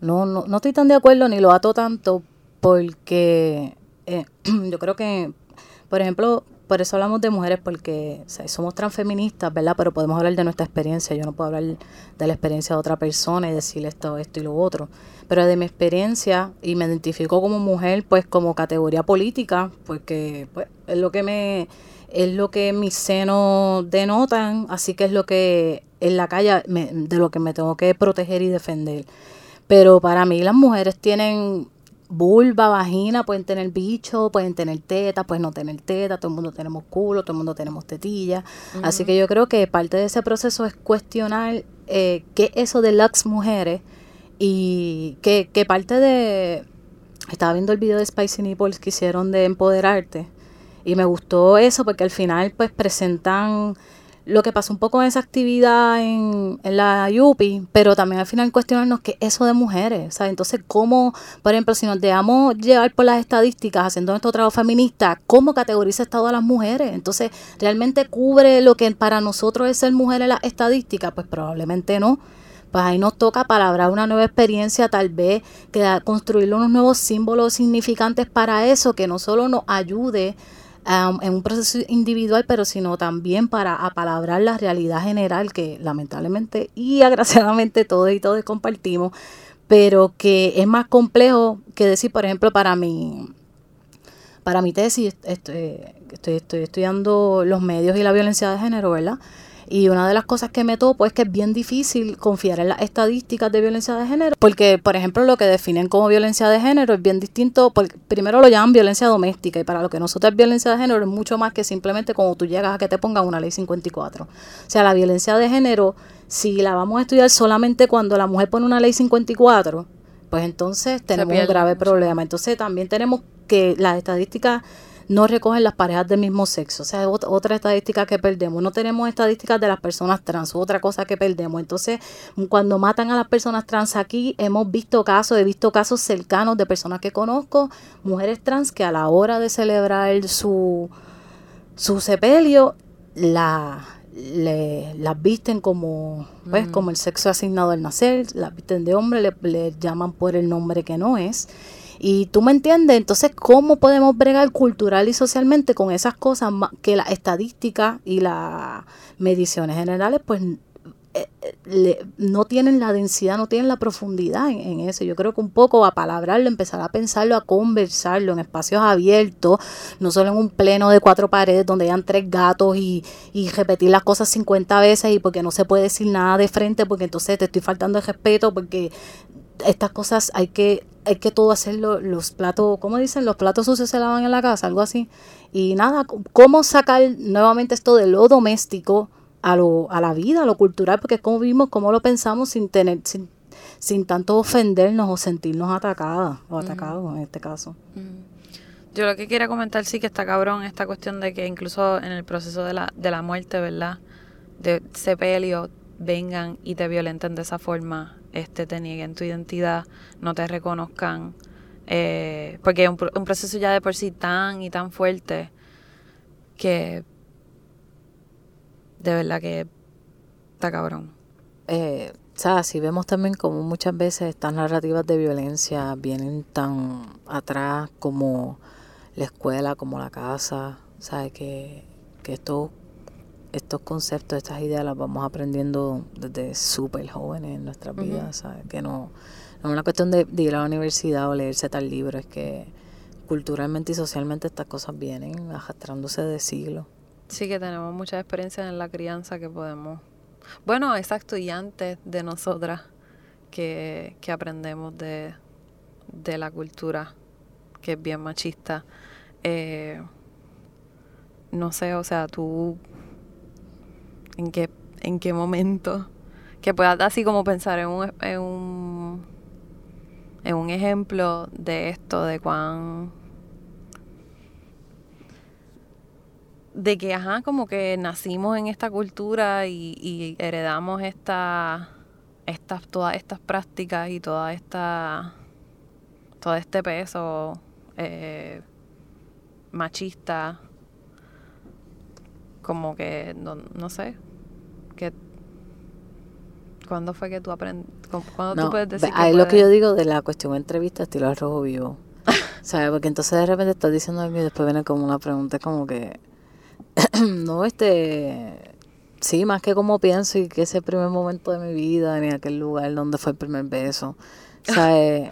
[0.00, 2.22] no, no, no estoy tan de acuerdo ni lo ato tanto
[2.60, 3.76] porque
[4.06, 4.26] eh,
[4.70, 5.32] yo creo que,
[5.88, 9.74] por ejemplo, por eso hablamos de mujeres, porque somos transfeministas, ¿verdad?
[9.76, 11.14] Pero podemos hablar de nuestra experiencia.
[11.14, 11.76] Yo no puedo hablar
[12.16, 14.88] de la experiencia de otra persona y decirle esto, esto y lo otro.
[15.28, 20.66] Pero de mi experiencia, y me identifico como mujer, pues como categoría política, porque pues,
[20.86, 21.68] es lo que me
[22.08, 27.16] es lo que mis senos denotan, así que es lo que en la calle de
[27.18, 29.04] lo que me tengo que proteger y defender.
[29.66, 31.68] Pero para mí las mujeres tienen
[32.12, 36.52] vulva, vagina, pueden tener bicho, pueden tener teta, pueden no tener teta, todo el mundo
[36.52, 38.44] tenemos culo, todo el mundo tenemos tetilla.
[38.82, 42.82] Así que yo creo que parte de ese proceso es cuestionar eh, qué es eso
[42.82, 43.80] de las mujeres
[44.38, 46.64] y que, que parte de...
[47.30, 50.26] Estaba viendo el video de Spicy Nipples que hicieron de empoderarte
[50.84, 53.74] y me gustó eso porque al final pues presentan
[54.24, 58.52] lo que pasó un poco en esa actividad en, la Yupi, pero también al final
[58.52, 60.30] cuestionarnos qué es eso de mujeres, ¿sabes?
[60.30, 65.20] Entonces, ¿cómo, por ejemplo, si nos dejamos llevar por las estadísticas haciendo nuestro trabajo feminista,
[65.26, 66.92] cómo categoriza Estado a las mujeres?
[66.92, 71.12] Entonces, ¿realmente cubre lo que para nosotros es ser mujer en las estadísticas?
[71.12, 72.18] Pues probablemente no.
[72.70, 77.52] Pues ahí nos toca palabrar una nueva experiencia, tal vez que construir unos nuevos símbolos
[77.54, 80.36] significantes para eso, que no solo nos ayude
[80.86, 87.02] en un proceso individual, pero sino también para apalabrar la realidad general que lamentablemente y
[87.02, 89.12] agraciadamente todos y todos compartimos,
[89.68, 93.28] pero que es más complejo que decir, por ejemplo, para mi,
[94.42, 99.18] para mi tesis, estoy, estoy, estoy estudiando los medios y la violencia de género, ¿verdad?
[99.68, 102.68] Y una de las cosas que me topo es que es bien difícil confiar en
[102.68, 106.60] las estadísticas de violencia de género, porque, por ejemplo, lo que definen como violencia de
[106.60, 110.32] género es bien distinto, porque primero lo llaman violencia doméstica, y para lo que nosotros
[110.32, 112.98] es violencia de género es mucho más que simplemente como tú llegas a que te
[112.98, 114.24] pongan una ley 54.
[114.24, 114.28] O
[114.66, 115.94] sea, la violencia de género,
[116.28, 119.86] si la vamos a estudiar solamente cuando la mujer pone una ley 54,
[120.30, 122.22] pues entonces tenemos un grave problema.
[122.22, 124.62] Entonces también tenemos que las estadísticas
[125.12, 126.82] no recogen las parejas del mismo sexo.
[126.82, 128.62] O sea, es otra estadística que perdemos.
[128.62, 131.60] No tenemos estadísticas de las personas trans, otra cosa que perdemos.
[131.60, 132.00] Entonces,
[132.48, 136.66] cuando matan a las personas trans aquí, hemos visto casos, he visto casos cercanos de
[136.66, 137.70] personas que conozco,
[138.02, 140.88] mujeres trans que a la hora de celebrar su,
[141.76, 142.74] su sepelio,
[143.14, 149.20] la, las visten como, pues, como el sexo asignado al nacer, las visten de hombre,
[149.20, 151.48] le, le llaman por el nombre que no es.
[152.04, 156.96] Y tú me entiendes, entonces, ¿cómo podemos bregar cultural y socialmente con esas cosas que
[156.96, 158.82] la estadística y las
[159.18, 160.42] mediciones generales, pues,
[161.14, 161.28] eh,
[161.66, 165.04] eh, no tienen la densidad, no tienen la profundidad en, eso.
[165.04, 169.60] Yo creo que un poco a palabrarlo, empezar a pensarlo, a conversarlo en espacios abiertos,
[170.00, 173.90] no solo en un pleno de cuatro paredes donde hayan tres gatos y, y repetir
[173.90, 177.38] las cosas 50 veces y porque no se puede decir nada de frente, porque entonces
[177.38, 178.90] te estoy faltando de respeto, porque
[179.66, 183.24] estas cosas hay que, hay que todo hacerlo, los platos, ¿cómo dicen?
[183.24, 185.08] Los platos sucios se lavan en la casa, algo así.
[185.52, 189.10] Y nada, ¿cómo sacar nuevamente esto de lo doméstico
[189.42, 190.98] a, lo, a la vida, a lo cultural?
[191.00, 193.28] Porque como vimos, cómo lo pensamos sin tener, sin,
[193.78, 197.76] sin tanto ofendernos o sentirnos atacadas o atacados en este caso.
[198.94, 202.12] Yo lo que quería comentar sí que está cabrón esta cuestión de que incluso en
[202.12, 203.98] el proceso de la, de la muerte, ¿verdad?
[204.60, 209.84] De sepelio, vengan y te violenten de esa forma este, te nieguen tu identidad,
[210.20, 211.34] no te reconozcan,
[211.86, 215.50] eh, porque es un, proceso ya de por sí tan y tan fuerte
[216.56, 217.04] que
[219.00, 219.66] de verdad que
[220.54, 221.12] está cabrón.
[221.66, 227.90] Eh, sea, si vemos también como muchas veces estas narrativas de violencia vienen tan atrás
[228.00, 228.58] como
[229.14, 231.32] la escuela, como la casa, ¿sabes?
[231.32, 231.84] Que,
[232.24, 232.72] que esto
[233.52, 238.64] estos conceptos, estas ideas las vamos aprendiendo desde súper jóvenes en nuestras vidas, ¿sabes?
[238.68, 239.10] Que no,
[239.62, 242.26] no es una cuestión de, de, ir a la universidad o leerse tal libro, es
[242.26, 242.66] que
[243.28, 246.86] culturalmente y socialmente estas cosas vienen arrastrándose de siglos.
[247.28, 250.00] Sí, que tenemos muchas experiencias en la crianza que podemos...
[250.66, 252.82] Bueno, exacto, y antes de nosotras
[253.50, 255.34] que, que aprendemos de,
[256.12, 257.14] de la cultura,
[257.80, 258.84] que es bien machista.
[259.42, 260.02] Eh,
[261.50, 262.78] no sé, o sea, tú
[264.36, 266.08] en qué, en qué momento
[266.60, 269.32] que puedas así como pensar en un, en un
[270.44, 273.12] en un ejemplo de esto, de cuán
[276.74, 281.90] de que ajá, como que nacimos en esta cultura y, heredamos esta,
[282.46, 285.34] estas, todas estas prácticas y toda esta
[286.40, 287.52] todo este peso
[287.96, 288.62] eh,
[289.70, 290.60] machista
[292.62, 294.16] como que no, no sé
[294.96, 295.12] que
[296.88, 298.08] ¿Cuándo fue que tú aprendiste?
[298.36, 301.36] ¿Cuándo tú puedes decir Ahí lo que yo digo de la cuestión entrevista estilo al
[301.36, 301.96] rojo vivo.
[302.62, 302.90] ¿Sabes?
[302.90, 306.20] Porque entonces de repente estás diciendo algo y después viene como una pregunta como que...
[307.22, 308.76] no, este...
[309.20, 312.58] Sí, más que como pienso y que ese primer momento de mi vida, ni aquel
[312.58, 314.16] lugar donde fue el primer beso.
[314.64, 315.30] ¿Sabes?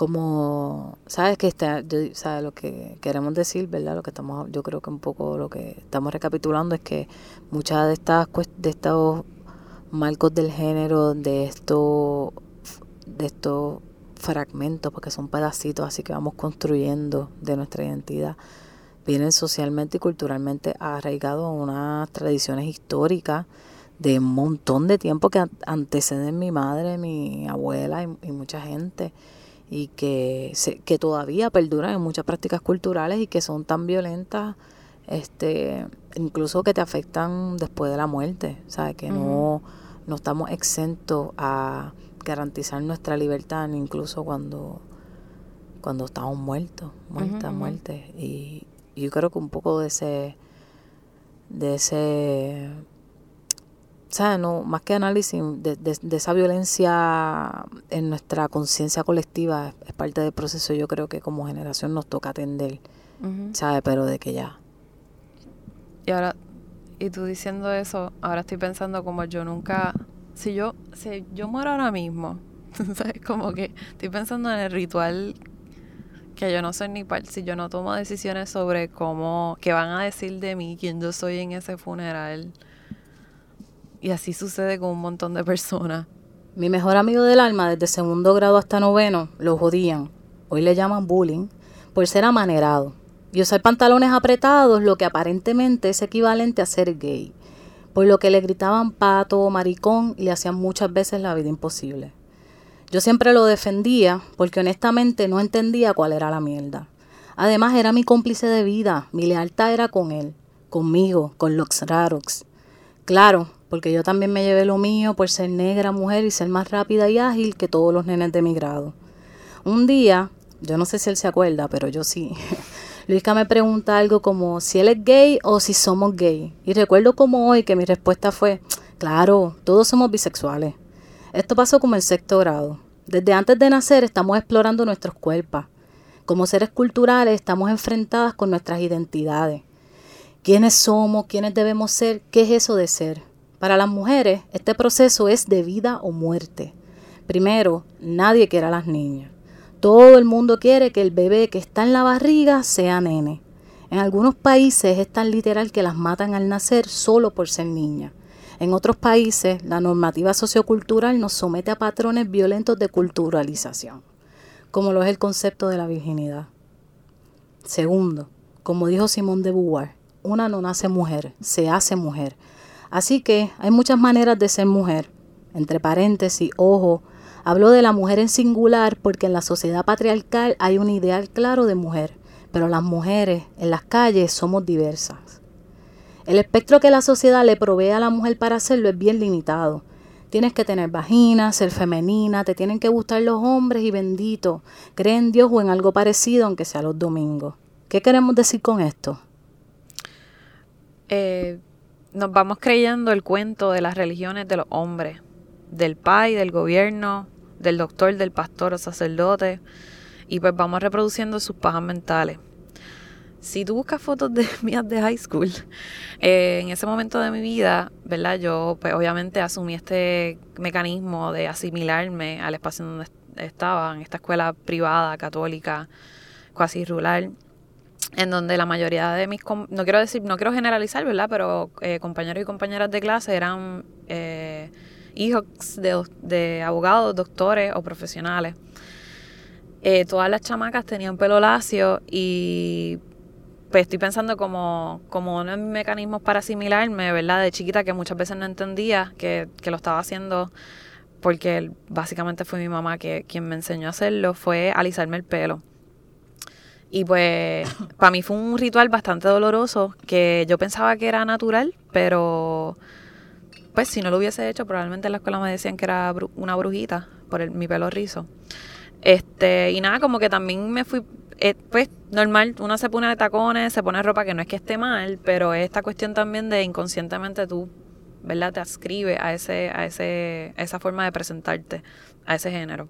[0.00, 1.36] Como, ¿sabes?
[1.36, 2.42] Que está, yo, ¿sabes?
[2.42, 3.94] Lo que queremos decir, ¿verdad?
[3.94, 7.06] Lo que estamos, yo creo que un poco lo que estamos recapitulando es que
[7.50, 9.26] muchas de estas, de estos
[9.90, 12.32] marcos del género, de estos,
[13.04, 13.82] de estos
[14.14, 18.38] fragmentos, porque son pedacitos así que vamos construyendo de nuestra identidad,
[19.04, 23.44] vienen socialmente y culturalmente arraigados a unas tradiciones históricas
[23.98, 29.12] de un montón de tiempo que anteceden mi madre, mi abuela y mucha gente
[29.70, 34.56] y que, se, que todavía perduran en muchas prácticas culturales y que son tan violentas,
[35.06, 38.96] este, incluso que te afectan después de la muerte, ¿sabes?
[38.96, 39.62] Que no,
[40.08, 41.92] no estamos exentos a
[42.24, 44.80] garantizar nuestra libertad, incluso cuando,
[45.80, 48.02] cuando estamos muertos, muertas, muertes.
[48.16, 50.36] Y, yo creo que un poco de ese,
[51.48, 52.70] de ese
[54.12, 60.20] sea, no, más que análisis de, de, esa violencia en nuestra conciencia colectiva es parte
[60.20, 60.74] del proceso.
[60.74, 62.80] Yo creo que como generación nos toca atender,
[63.52, 63.82] ¿sabes?
[63.82, 64.58] Pero de que ya.
[66.06, 66.34] Y ahora,
[66.98, 69.94] y tú diciendo eso, ahora estoy pensando como yo nunca,
[70.34, 72.38] si yo, si yo muero ahora mismo,
[72.94, 73.20] ¿sabes?
[73.24, 75.34] Como que estoy pensando en el ritual
[76.34, 79.90] que yo no sé ni par, si yo no tomo decisiones sobre cómo, qué van
[79.90, 82.52] a decir de mí, quién yo soy en ese funeral
[84.00, 86.06] y así sucede con un montón de personas.
[86.56, 90.10] Mi mejor amigo del alma, desde segundo grado hasta noveno, lo jodían.
[90.48, 91.48] Hoy le llaman bullying
[91.94, 92.94] por ser amanerado
[93.32, 97.32] y usar pantalones apretados, lo que aparentemente es equivalente a ser gay.
[97.92, 101.48] Por lo que le gritaban pato o maricón y le hacían muchas veces la vida
[101.48, 102.12] imposible.
[102.90, 106.88] Yo siempre lo defendía porque honestamente no entendía cuál era la mierda.
[107.36, 110.34] Además era mi cómplice de vida, mi lealtad era con él,
[110.68, 112.44] conmigo, con los rarox.
[113.04, 116.70] Claro, porque yo también me llevé lo mío por ser negra, mujer y ser más
[116.70, 118.92] rápida y ágil que todos los nenes de mi grado.
[119.64, 120.30] Un día,
[120.60, 122.32] yo no sé si él se acuerda, pero yo sí.
[123.06, 126.52] Luisca me pregunta algo como si él es gay o si somos gay.
[126.64, 128.60] Y recuerdo como hoy que mi respuesta fue,
[128.98, 130.74] claro, todos somos bisexuales.
[131.32, 132.80] Esto pasó como en sexto grado.
[133.06, 135.66] Desde antes de nacer estamos explorando nuestros cuerpos.
[136.24, 139.62] Como seres culturales estamos enfrentadas con nuestras identidades.
[140.42, 141.26] ¿Quiénes somos?
[141.26, 142.22] ¿Quiénes debemos ser?
[142.30, 143.29] ¿Qué es eso de ser?
[143.60, 146.72] Para las mujeres, este proceso es de vida o muerte.
[147.26, 149.30] Primero, nadie quiere a las niñas.
[149.80, 153.42] Todo el mundo quiere que el bebé que está en la barriga sea nene.
[153.90, 158.14] En algunos países es tan literal que las matan al nacer solo por ser niña.
[158.60, 164.02] En otros países, la normativa sociocultural nos somete a patrones violentos de culturalización,
[164.70, 166.48] como lo es el concepto de la virginidad.
[167.66, 168.30] Segundo,
[168.62, 172.36] como dijo Simón de Beauvoir, una no nace mujer, se hace mujer.
[172.90, 175.10] Así que hay muchas maneras de ser mujer.
[175.54, 177.02] Entre paréntesis, ojo,
[177.44, 181.66] hablo de la mujer en singular porque en la sociedad patriarcal hay un ideal claro
[181.66, 182.14] de mujer,
[182.52, 185.40] pero las mujeres en las calles somos diversas.
[186.26, 189.82] El espectro que la sociedad le provee a la mujer para hacerlo es bien limitado.
[190.28, 194.62] Tienes que tener vagina, ser femenina, te tienen que gustar los hombres y bendito,
[194.94, 197.54] creen en Dios o en algo parecido, aunque sea los domingos.
[197.88, 199.18] ¿Qué queremos decir con esto?
[201.08, 201.58] Eh,
[202.12, 205.22] nos vamos creyendo el cuento de las religiones de los hombres,
[205.70, 209.60] del pai, del gobierno, del doctor, del pastor o sacerdote,
[210.28, 212.38] y pues vamos reproduciendo sus pajas mentales.
[213.40, 215.50] si tú buscas fotos de mías de high school,
[216.20, 218.38] eh, en ese momento de mi vida, ¿verdad?
[218.38, 223.06] Yo pues obviamente asumí este mecanismo de asimilarme al espacio donde
[223.36, 225.88] estaba, en esta escuela privada, católica,
[226.54, 227.32] casi rural,
[228.16, 231.28] en donde la mayoría de mis, no quiero decir, no quiero generalizar, ¿verdad?
[231.28, 234.70] Pero eh, compañeros y compañeras de clase eran eh,
[235.14, 235.44] hijos
[235.76, 238.54] de, de, abogados, doctores o profesionales.
[240.08, 242.98] todas las chamacas tenían pelo lacio y
[243.70, 247.42] pues estoy pensando como, como uno de mis mecanismos para asimilarme, ¿verdad?
[247.42, 250.50] De chiquita que muchas veces no entendía que, que lo estaba haciendo
[251.20, 255.62] porque básicamente fue mi mamá que, quien me enseñó a hacerlo, fue alisarme el pelo.
[256.90, 261.74] Y pues para mí fue un ritual bastante doloroso que yo pensaba que era natural,
[261.92, 262.76] pero
[263.74, 266.56] pues si no lo hubiese hecho, probablemente en la escuela me decían que era una
[266.56, 268.26] brujita por mi pelo rizo.
[269.02, 271.02] Este, y nada, como que también me fui
[271.38, 274.56] eh, pues normal, uno se pone de tacones, se pone ropa que no es que
[274.56, 277.70] esté mal, pero es esta cuestión también de inconscientemente tú,
[278.22, 278.52] ¿verdad?
[278.52, 281.82] Te ascribe a ese, a ese, esa forma de presentarte,
[282.26, 282.88] a ese género.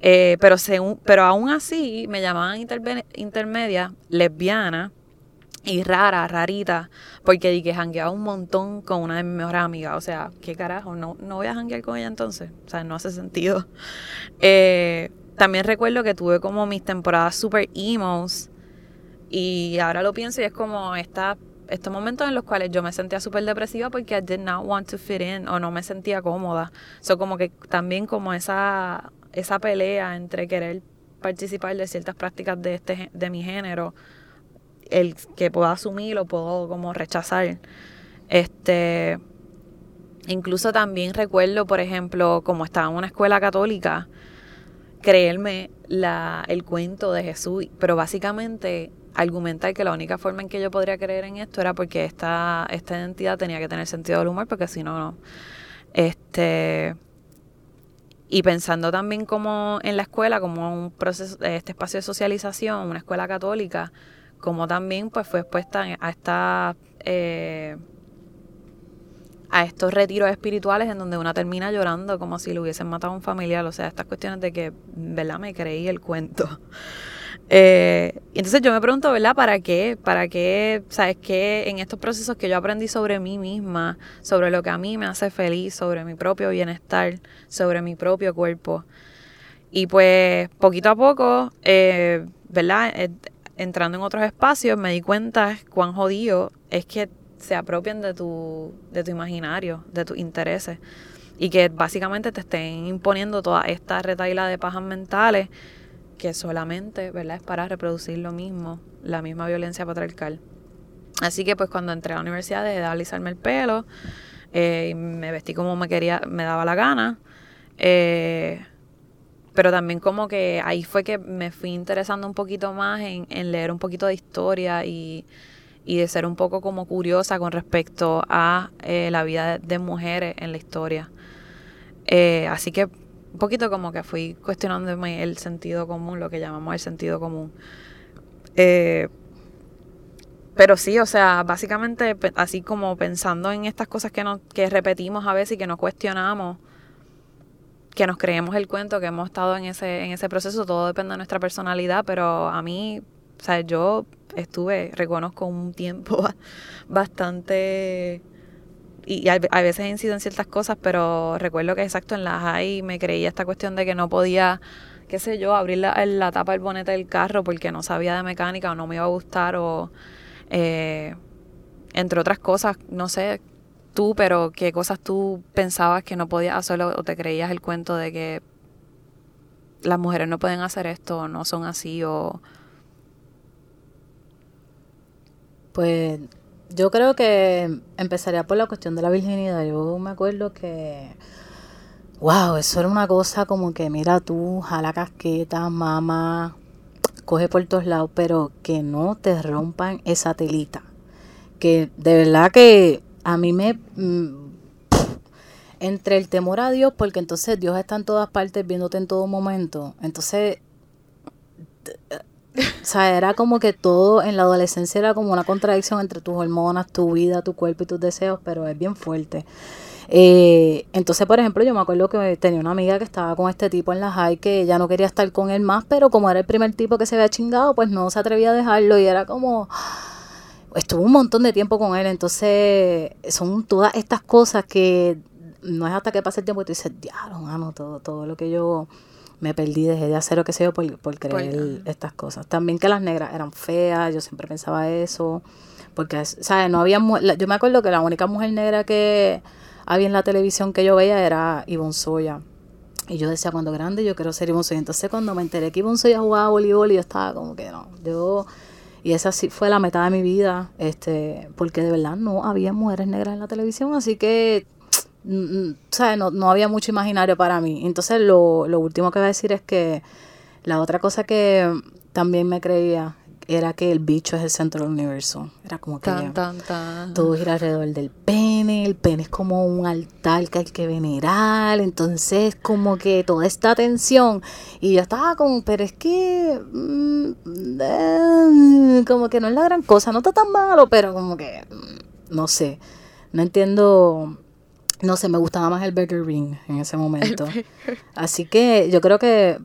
[0.00, 2.60] Eh, pero, según, pero aún así me llamaban
[3.14, 4.92] intermedia, lesbiana
[5.64, 6.90] y rara, rarita,
[7.24, 9.96] porque di que jangueaba un montón con una de mis mejores amigas.
[9.96, 10.94] O sea, ¿qué carajo?
[10.94, 12.50] No, no voy a janguear con ella entonces.
[12.66, 13.66] O sea, no hace sentido.
[14.40, 18.50] Eh, también recuerdo que tuve como mis temporadas super emos
[19.30, 21.36] y ahora lo pienso y es como esta,
[21.68, 24.88] estos momentos en los cuales yo me sentía súper depresiva porque I did not want
[24.90, 26.72] to fit in o no me sentía cómoda.
[27.00, 30.82] So como que también como esa, esa pelea entre querer
[31.20, 33.94] participar de ciertas prácticas de, este, de mi género,
[34.90, 37.58] el que puedo asumir o puedo como rechazar.
[38.28, 39.18] Este,
[40.26, 44.08] incluso también recuerdo, por ejemplo, como estaba en una escuela católica,
[45.00, 50.60] creerme la, el cuento de Jesús, pero básicamente argumentar que la única forma en que
[50.60, 54.28] yo podría creer en esto era porque esta, esta identidad tenía que tener sentido del
[54.28, 55.16] humor, porque si no, no.
[55.92, 56.96] Este,
[58.28, 62.98] y pensando también como en la escuela, como un proceso, este espacio de socialización, una
[62.98, 63.92] escuela católica,
[64.38, 67.76] como también pues fue expuesta a esta eh,
[69.50, 73.16] a estos retiros espirituales en donde una termina llorando como si le hubiesen matado a
[73.16, 73.64] un familiar.
[73.64, 75.38] O sea, estas cuestiones de que, ¿verdad?
[75.38, 76.58] Me creí el cuento.
[77.56, 79.36] Eh, entonces yo me pregunto, ¿verdad?
[79.36, 79.96] ¿Para qué?
[80.02, 80.82] ¿Para qué?
[80.88, 81.68] ¿Sabes qué?
[81.68, 85.06] En estos procesos que yo aprendí sobre mí misma, sobre lo que a mí me
[85.06, 88.82] hace feliz, sobre mi propio bienestar, sobre mi propio cuerpo.
[89.70, 92.92] Y pues poquito a poco, eh, ¿verdad?
[92.96, 93.10] Eh,
[93.56, 98.74] entrando en otros espacios me di cuenta cuán jodido es que se apropien de tu,
[98.90, 100.78] de tu imaginario, de tus intereses,
[101.38, 105.50] y que básicamente te estén imponiendo toda esta retaila de pajas mentales
[106.14, 110.40] que solamente, ¿verdad?, es para reproducir lo mismo, la misma violencia patriarcal.
[111.20, 113.86] Así que pues cuando entré a la universidad dejé de alisarme el pelo
[114.52, 117.18] eh, y me vestí como me quería, me daba la gana.
[117.78, 118.64] Eh,
[119.54, 123.52] pero también como que ahí fue que me fui interesando un poquito más en, en
[123.52, 125.24] leer un poquito de historia y
[125.84, 130.34] y de ser un poco como curiosa con respecto a eh, la vida de, mujeres
[130.38, 131.10] en la historia.
[132.06, 132.88] Eh, así que
[133.34, 137.52] un poquito como que fui cuestionándome el sentido común, lo que llamamos el sentido común.
[138.54, 139.08] Eh,
[140.54, 145.26] pero sí, o sea, básicamente así como pensando en estas cosas que, nos, que repetimos
[145.26, 146.58] a veces y que nos cuestionamos,
[147.96, 151.14] que nos creemos el cuento, que hemos estado en ese, en ese proceso, todo depende
[151.14, 153.00] de nuestra personalidad, pero a mí,
[153.40, 154.06] o sea, yo
[154.36, 156.24] estuve, reconozco, un tiempo
[156.88, 158.22] bastante...
[159.06, 162.98] Y a, veces incido en ciertas cosas, pero recuerdo que exacto en la high me
[162.98, 164.60] creía esta cuestión de que no podía,
[165.08, 168.22] qué sé yo, abrir la, la tapa del bonete del carro porque no sabía de
[168.22, 169.90] mecánica o no me iba a gustar o...
[170.50, 171.14] Eh,
[171.94, 173.40] entre otras cosas, no sé
[173.94, 177.96] tú, pero qué cosas tú pensabas que no podías hacerlo o te creías el cuento
[177.96, 178.42] de que
[179.82, 182.40] las mujeres no pueden hacer esto o no son así o
[185.74, 186.20] Pues
[186.74, 189.64] yo creo que empezaría por la cuestión de la virginidad.
[189.64, 191.14] Yo me acuerdo que,
[192.20, 196.56] wow, eso era una cosa como que, mira tú, jala casqueta, mamá,
[197.24, 200.82] coge por todos lados, pero que no te rompan esa telita.
[201.58, 203.74] Que de verdad que a mí me...
[203.96, 204.44] Mm,
[205.80, 209.26] entre el temor a Dios, porque entonces Dios está en todas partes viéndote en todo
[209.26, 209.94] momento.
[210.00, 210.58] Entonces
[212.56, 216.34] o sea, era como que todo en la adolescencia era como una contradicción entre tus
[216.34, 219.44] hormonas, tu vida, tu cuerpo y tus deseos, pero es bien fuerte.
[220.08, 223.70] Eh, entonces, por ejemplo, yo me acuerdo que tenía una amiga que estaba con este
[223.70, 226.40] tipo en la high que ya no quería estar con él más, pero como era
[226.40, 229.24] el primer tipo que se había chingado, pues no se atrevía a dejarlo y era
[229.26, 229.68] como
[230.74, 235.18] estuvo un montón de tiempo con él, entonces son todas estas cosas que
[235.62, 238.36] no es hasta que pase el tiempo y tú dices, diablo, mano, todo, todo lo
[238.36, 238.88] que yo
[239.40, 242.46] me perdí, dejé de hacer o qué sé yo por, por creer estas cosas.
[242.46, 245.42] También que las negras eran feas, yo siempre pensaba eso,
[245.94, 246.70] porque, ¿sabes?
[246.70, 246.98] No había,
[247.38, 249.42] yo me acuerdo que la única mujer negra que
[249.86, 252.40] había en la televisión que yo veía era Ivonne Soya.
[253.06, 254.78] Y yo decía, cuando grande yo quiero ser Ivonne Soya.
[254.78, 258.46] Entonces cuando me enteré que Ivonne Soya jugaba voleibol, yo estaba como que no, yo...
[259.02, 262.72] Y esa sí fue la meta de mi vida, este, porque de verdad no había
[262.72, 264.66] mujeres negras en la televisión, así que
[265.90, 266.18] ¿sabes?
[266.18, 267.86] No, no había mucho imaginario para mí.
[267.86, 270.02] Entonces lo, lo último que voy a decir es que
[270.64, 271.72] la otra cosa que
[272.12, 273.16] también me creía
[273.46, 275.50] era que el bicho es el centro del universo.
[275.64, 276.10] Era como que
[277.14, 281.80] todo gira alrededor del pene, el pene es como un altar que hay que venerar,
[281.80, 284.42] entonces como que toda esta tensión
[284.80, 287.32] y yo estaba como, pero es que mm,
[287.80, 291.66] eh, como que no es la gran cosa, no está tan malo, pero como que
[292.30, 292.78] no sé,
[293.32, 294.38] no entiendo
[295.04, 297.46] no sé, me gustaba más el Burger Ring en ese momento.
[298.14, 299.58] Así que yo creo que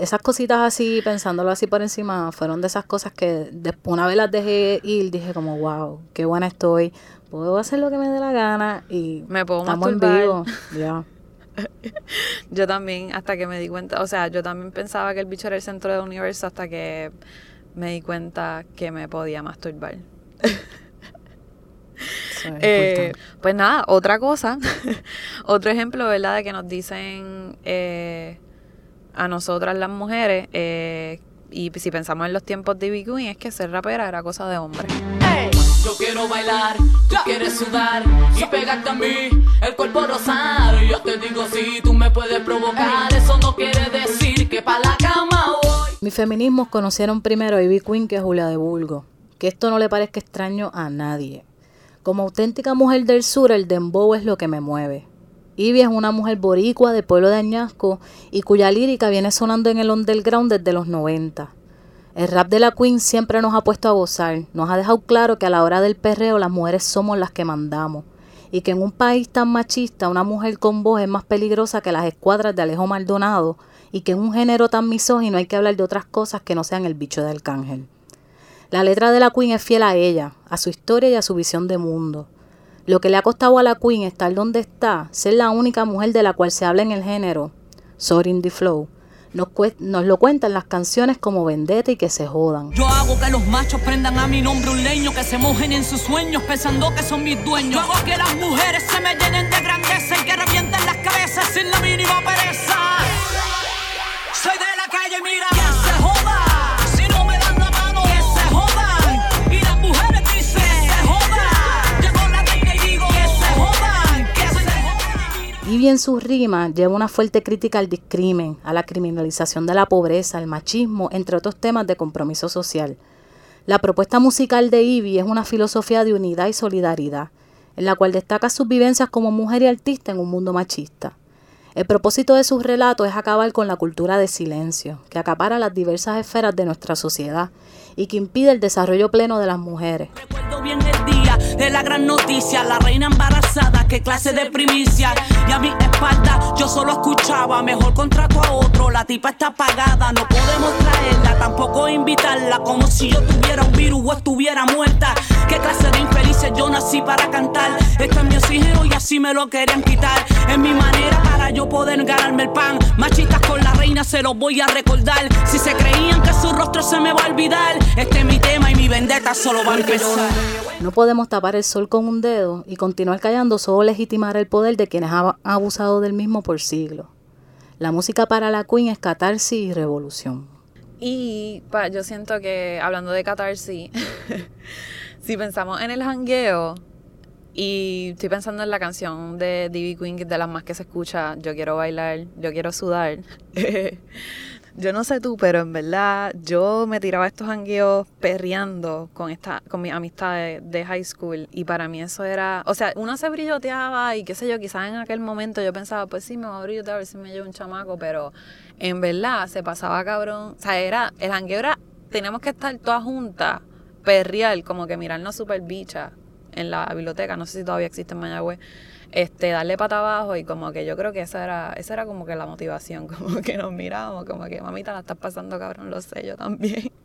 [0.00, 4.16] esas cositas así, pensándolo así por encima, fueron de esas cosas que después una vez
[4.16, 6.92] las dejé ir, dije como, wow, qué buena estoy,
[7.30, 10.44] puedo hacer lo que me dé la gana y me puedo estamos en vivo.
[10.78, 11.04] Ya.
[12.50, 15.46] yo también, hasta que me di cuenta, o sea, yo también pensaba que el bicho
[15.46, 17.10] era el centro del universo hasta que
[17.74, 19.96] me di cuenta que me podía masturbar.
[22.60, 24.58] Eh, pues nada, otra cosa,
[25.44, 26.36] otro ejemplo, ¿verdad?
[26.36, 28.38] De que nos dicen eh,
[29.14, 31.20] a nosotras las mujeres, eh,
[31.50, 34.48] y si pensamos en los tiempos de Ivy Queen, es que ser rapera era cosa
[34.48, 34.86] de hombre.
[35.84, 36.76] yo quiero bailar,
[37.08, 38.04] tú quieres sudar
[38.38, 39.30] y pegarte a mí,
[39.62, 40.80] el cuerpo rosado.
[40.82, 44.96] Yo te digo si tú me puedes provocar, eso no quiere decir que pa' la
[44.98, 45.90] cama voy.
[46.00, 49.04] Mis feminismos conocieron primero a Ivy Queen que a Julia de Bulgo.
[49.38, 51.44] Que esto no le parezca extraño a nadie.
[52.02, 55.06] Como auténtica mujer del sur, el dembow es lo que me mueve.
[55.56, 59.76] Ivy es una mujer boricua del pueblo de Añasco y cuya lírica viene sonando en
[59.76, 61.50] el underground desde los 90.
[62.14, 65.38] El rap de la Queen siempre nos ha puesto a gozar, nos ha dejado claro
[65.38, 68.04] que a la hora del perreo las mujeres somos las que mandamos
[68.50, 71.92] y que en un país tan machista una mujer con voz es más peligrosa que
[71.92, 73.58] las escuadras de Alejo Maldonado
[73.92, 76.64] y que en un género tan misógino hay que hablar de otras cosas que no
[76.64, 77.86] sean el bicho de arcángel.
[78.70, 81.34] La letra de la Queen es fiel a ella, a su historia y a su
[81.34, 82.28] visión de mundo.
[82.86, 86.12] Lo que le ha costado a la Queen estar donde está, ser la única mujer
[86.12, 87.50] de la cual se habla en el género,
[87.96, 88.86] Soaring the Flow,
[89.32, 89.48] nos,
[89.80, 92.70] nos, lo cuentan las canciones como vendetta y que se jodan.
[92.70, 95.82] Yo hago que los machos prendan a mi nombre un leño, que se mojen en
[95.82, 97.74] sus sueños pensando que son mis dueños.
[97.74, 101.44] Yo hago que las mujeres se me llenen de grandeza y que revienten las cabezas
[101.46, 102.76] sin la mínima pereza.
[104.32, 105.59] Soy de la calle, mira,
[115.70, 119.86] Y en sus rimas lleva una fuerte crítica al discrimen, a la criminalización de la
[119.86, 122.96] pobreza, al machismo, entre otros temas de compromiso social.
[123.66, 127.28] La propuesta musical de Ivy es una filosofía de unidad y solidaridad,
[127.76, 131.16] en la cual destaca sus vivencias como mujer y artista en un mundo machista.
[131.76, 135.72] El propósito de sus relatos es acabar con la cultura de silencio, que acapara las
[135.72, 137.50] diversas esferas de nuestra sociedad
[137.94, 140.08] y que impide el desarrollo pleno de las mujeres.
[140.16, 143.59] Recuerdo bien día de la gran noticia, la reina embarazada,
[144.02, 145.14] clase de primicia.
[145.48, 150.12] Y a mi espalda yo solo escuchaba, mejor contrato a otro, la tipa está apagada,
[150.12, 155.14] no podemos traerla, tampoco invitarla, como si yo tuviera un virus o estuviera muerta.
[155.50, 159.34] Qué clase de infelices yo nací para cantar, esto es mi oxígeno y así me
[159.34, 160.24] lo querían quitar.
[160.48, 164.38] Es mi manera para yo poder ganarme el pan, machistas con la reina se los
[164.38, 165.28] voy a recordar.
[165.48, 168.70] Si se creían que su rostro se me va a olvidar, este es mi tema
[168.70, 170.30] y mi vendetta solo va a empezar.
[170.78, 174.76] No podemos tapar el sol con un dedo y continuar callando solo legitimar el poder
[174.76, 177.06] de quienes han abusado del mismo por siglos.
[177.80, 180.46] La música para la Queen es catarsis y revolución.
[181.00, 183.90] Y yo siento que, hablando de catarsis,
[185.30, 186.74] si pensamos en el hangueo,
[187.54, 189.96] y estoy pensando en la canción de D.B.
[189.96, 193.18] Queen, que es de las más que se escucha, Yo quiero bailar, yo quiero sudar.
[194.76, 199.62] Yo no sé tú, pero en verdad yo me tiraba estos hangueos perreando con esta,
[199.68, 203.28] con mis amistades de high school y para mí eso era, o sea, uno se
[203.28, 206.56] brilloteaba y qué sé yo, quizás en aquel momento yo pensaba, pues sí, me voy
[206.56, 208.32] a brillotear a ver si me llevo un chamaco, pero
[208.78, 211.78] en verdad se pasaba cabrón, o sea, era, el hangueo era,
[212.10, 213.60] teníamos que estar todas juntas,
[214.10, 216.10] perrear, como que mirarnos super bicha
[216.50, 218.58] en la biblioteca, no sé si todavía existe en Mayagüez,
[219.12, 222.26] este, darle pata abajo y como que yo creo que esa era, esa era como
[222.26, 226.00] que la motivación, como que nos miramos, como que mamita la estás pasando cabrón, lo
[226.00, 226.90] sé yo también.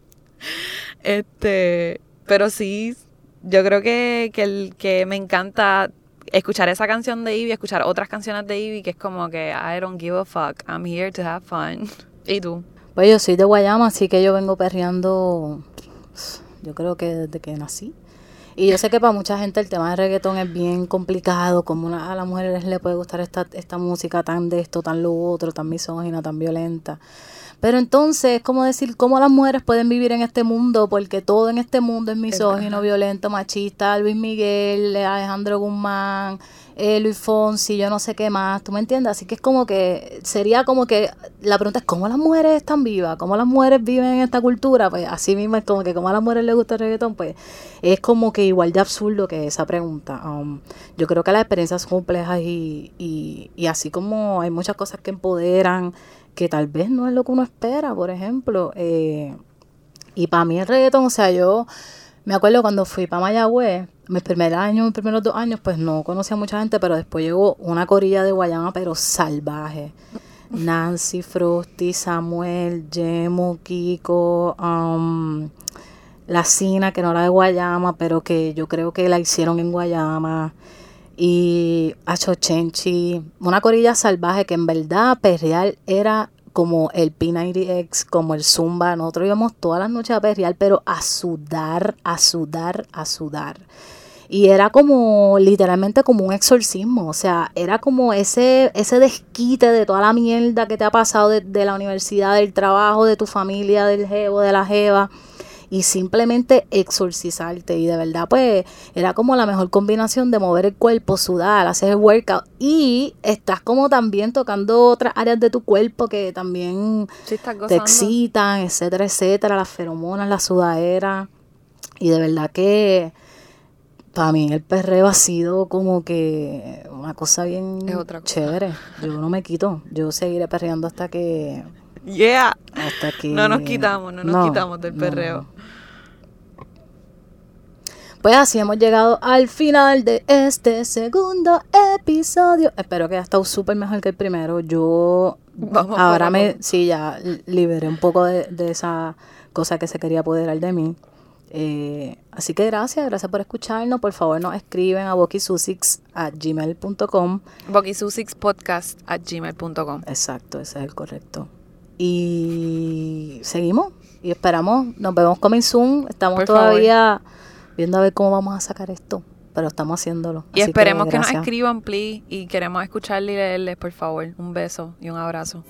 [1.03, 2.95] Este, pero sí,
[3.43, 5.91] yo creo que, que, el, que me encanta
[6.31, 9.79] escuchar esa canción de Ivy, escuchar otras canciones de Ivy, que es como que I
[9.79, 11.87] don't give a fuck, I'm here to have fun.
[12.25, 12.63] ¿Y tú?
[12.95, 15.63] Pues yo soy de Guayama, así que yo vengo perreando,
[16.65, 17.93] yo creo que desde que nací.
[18.57, 21.89] Y yo sé que para mucha gente el tema del reggaetón es bien complicado, como
[21.93, 25.51] a las mujeres le puede gustar esta, esta música tan de esto, tan lo otro,
[25.51, 26.99] tan misógina, tan violenta.
[27.59, 30.87] Pero entonces, ¿cómo decir cómo las mujeres pueden vivir en este mundo?
[30.87, 33.97] Porque todo en este mundo es misógino, violento, machista.
[33.99, 36.39] Luis Miguel, Alejandro Guzmán,
[36.77, 39.11] eh, Luis Fonsi, yo no sé qué más, ¿tú me entiendes?
[39.11, 41.09] Así que es como que, sería como que,
[41.41, 43.15] la pregunta es, ¿cómo las mujeres están vivas?
[43.15, 44.89] ¿Cómo las mujeres viven en esta cultura?
[44.89, 47.15] Pues así mismo es como que, ¿cómo a las mujeres les gusta el reggaetón?
[47.15, 47.35] Pues
[47.81, 50.21] es como que igual de absurdo que esa pregunta.
[50.25, 50.59] Um,
[50.97, 54.99] yo creo que las experiencias son complejas y, y, y así como hay muchas cosas
[54.99, 55.93] que empoderan,
[56.35, 58.73] que tal vez no es lo que uno espera, por ejemplo.
[58.75, 59.33] Eh,
[60.13, 61.67] y para mí el reggaetón, o sea, yo
[62.25, 66.03] me acuerdo cuando fui para Mayagüez, mis primeros años, mis primeros dos años, pues no
[66.03, 69.93] conocía a mucha gente, pero después llegó una corilla de Guayama, pero salvaje.
[70.49, 75.49] Nancy, Frosty, Samuel, Jemo, Kiko, um,
[76.27, 79.71] la Cina, que no era de Guayama, pero que yo creo que la hicieron en
[79.71, 80.53] Guayama
[81.17, 88.45] y Chochenchi, una corilla salvaje que en verdad perreal era como el P90X, como el
[88.45, 88.95] Zumba.
[88.95, 93.59] Nosotros íbamos todas las noches a perrear, pero a sudar, a sudar, a sudar.
[94.29, 99.85] Y era como literalmente como un exorcismo, o sea, era como ese, ese desquite de
[99.85, 103.27] toda la mierda que te ha pasado de, de la universidad, del trabajo, de tu
[103.27, 105.09] familia, del jevo, de la jeva
[105.69, 107.77] y simplemente exorcizarte.
[107.77, 111.89] Y de verdad, pues era como la mejor combinación de mover el cuerpo, sudar, hacer
[111.89, 117.07] el workout y estás como también tocando otras áreas de tu cuerpo que también
[117.67, 121.29] te excitan, etcétera, etcétera, las feromonas, la sudadera.
[121.99, 123.13] Y de verdad que
[124.15, 127.79] para mí el perreo ha sido como que una cosa bien
[128.23, 128.73] chévere.
[129.01, 129.81] Yo no me quito.
[129.91, 131.63] Yo seguiré perreando hasta que.
[132.05, 132.57] Yeah.
[133.23, 135.45] No nos quitamos, no nos quitamos del perreo.
[138.25, 141.61] Pues así hemos llegado al final de este segundo
[141.93, 142.73] episodio.
[142.75, 144.61] Espero que haya estado súper mejor que el primero.
[144.61, 145.37] Yo
[145.95, 149.15] ahora me, sí, ya liberé un poco de, esa
[149.53, 150.95] cosa que se quería apoderar de mí.
[151.51, 154.01] Eh, así que gracias, gracias por escucharnos.
[154.01, 157.41] Por favor, nos escriben a bokisusix a gmail.com.
[158.39, 160.01] Podcast a gmail.com.
[160.07, 161.47] Exacto, ese es el correcto.
[161.99, 164.97] Y seguimos y esperamos.
[164.97, 166.07] Nos vemos coming soon.
[166.09, 167.21] Estamos todavía
[167.77, 169.23] viendo a ver cómo vamos a sacar esto,
[169.53, 170.45] pero estamos haciéndolo.
[170.53, 174.33] Y esperemos que, nos escriban, please, y queremos escucharle y leerles, por favor.
[174.37, 175.63] Un beso y un abrazo.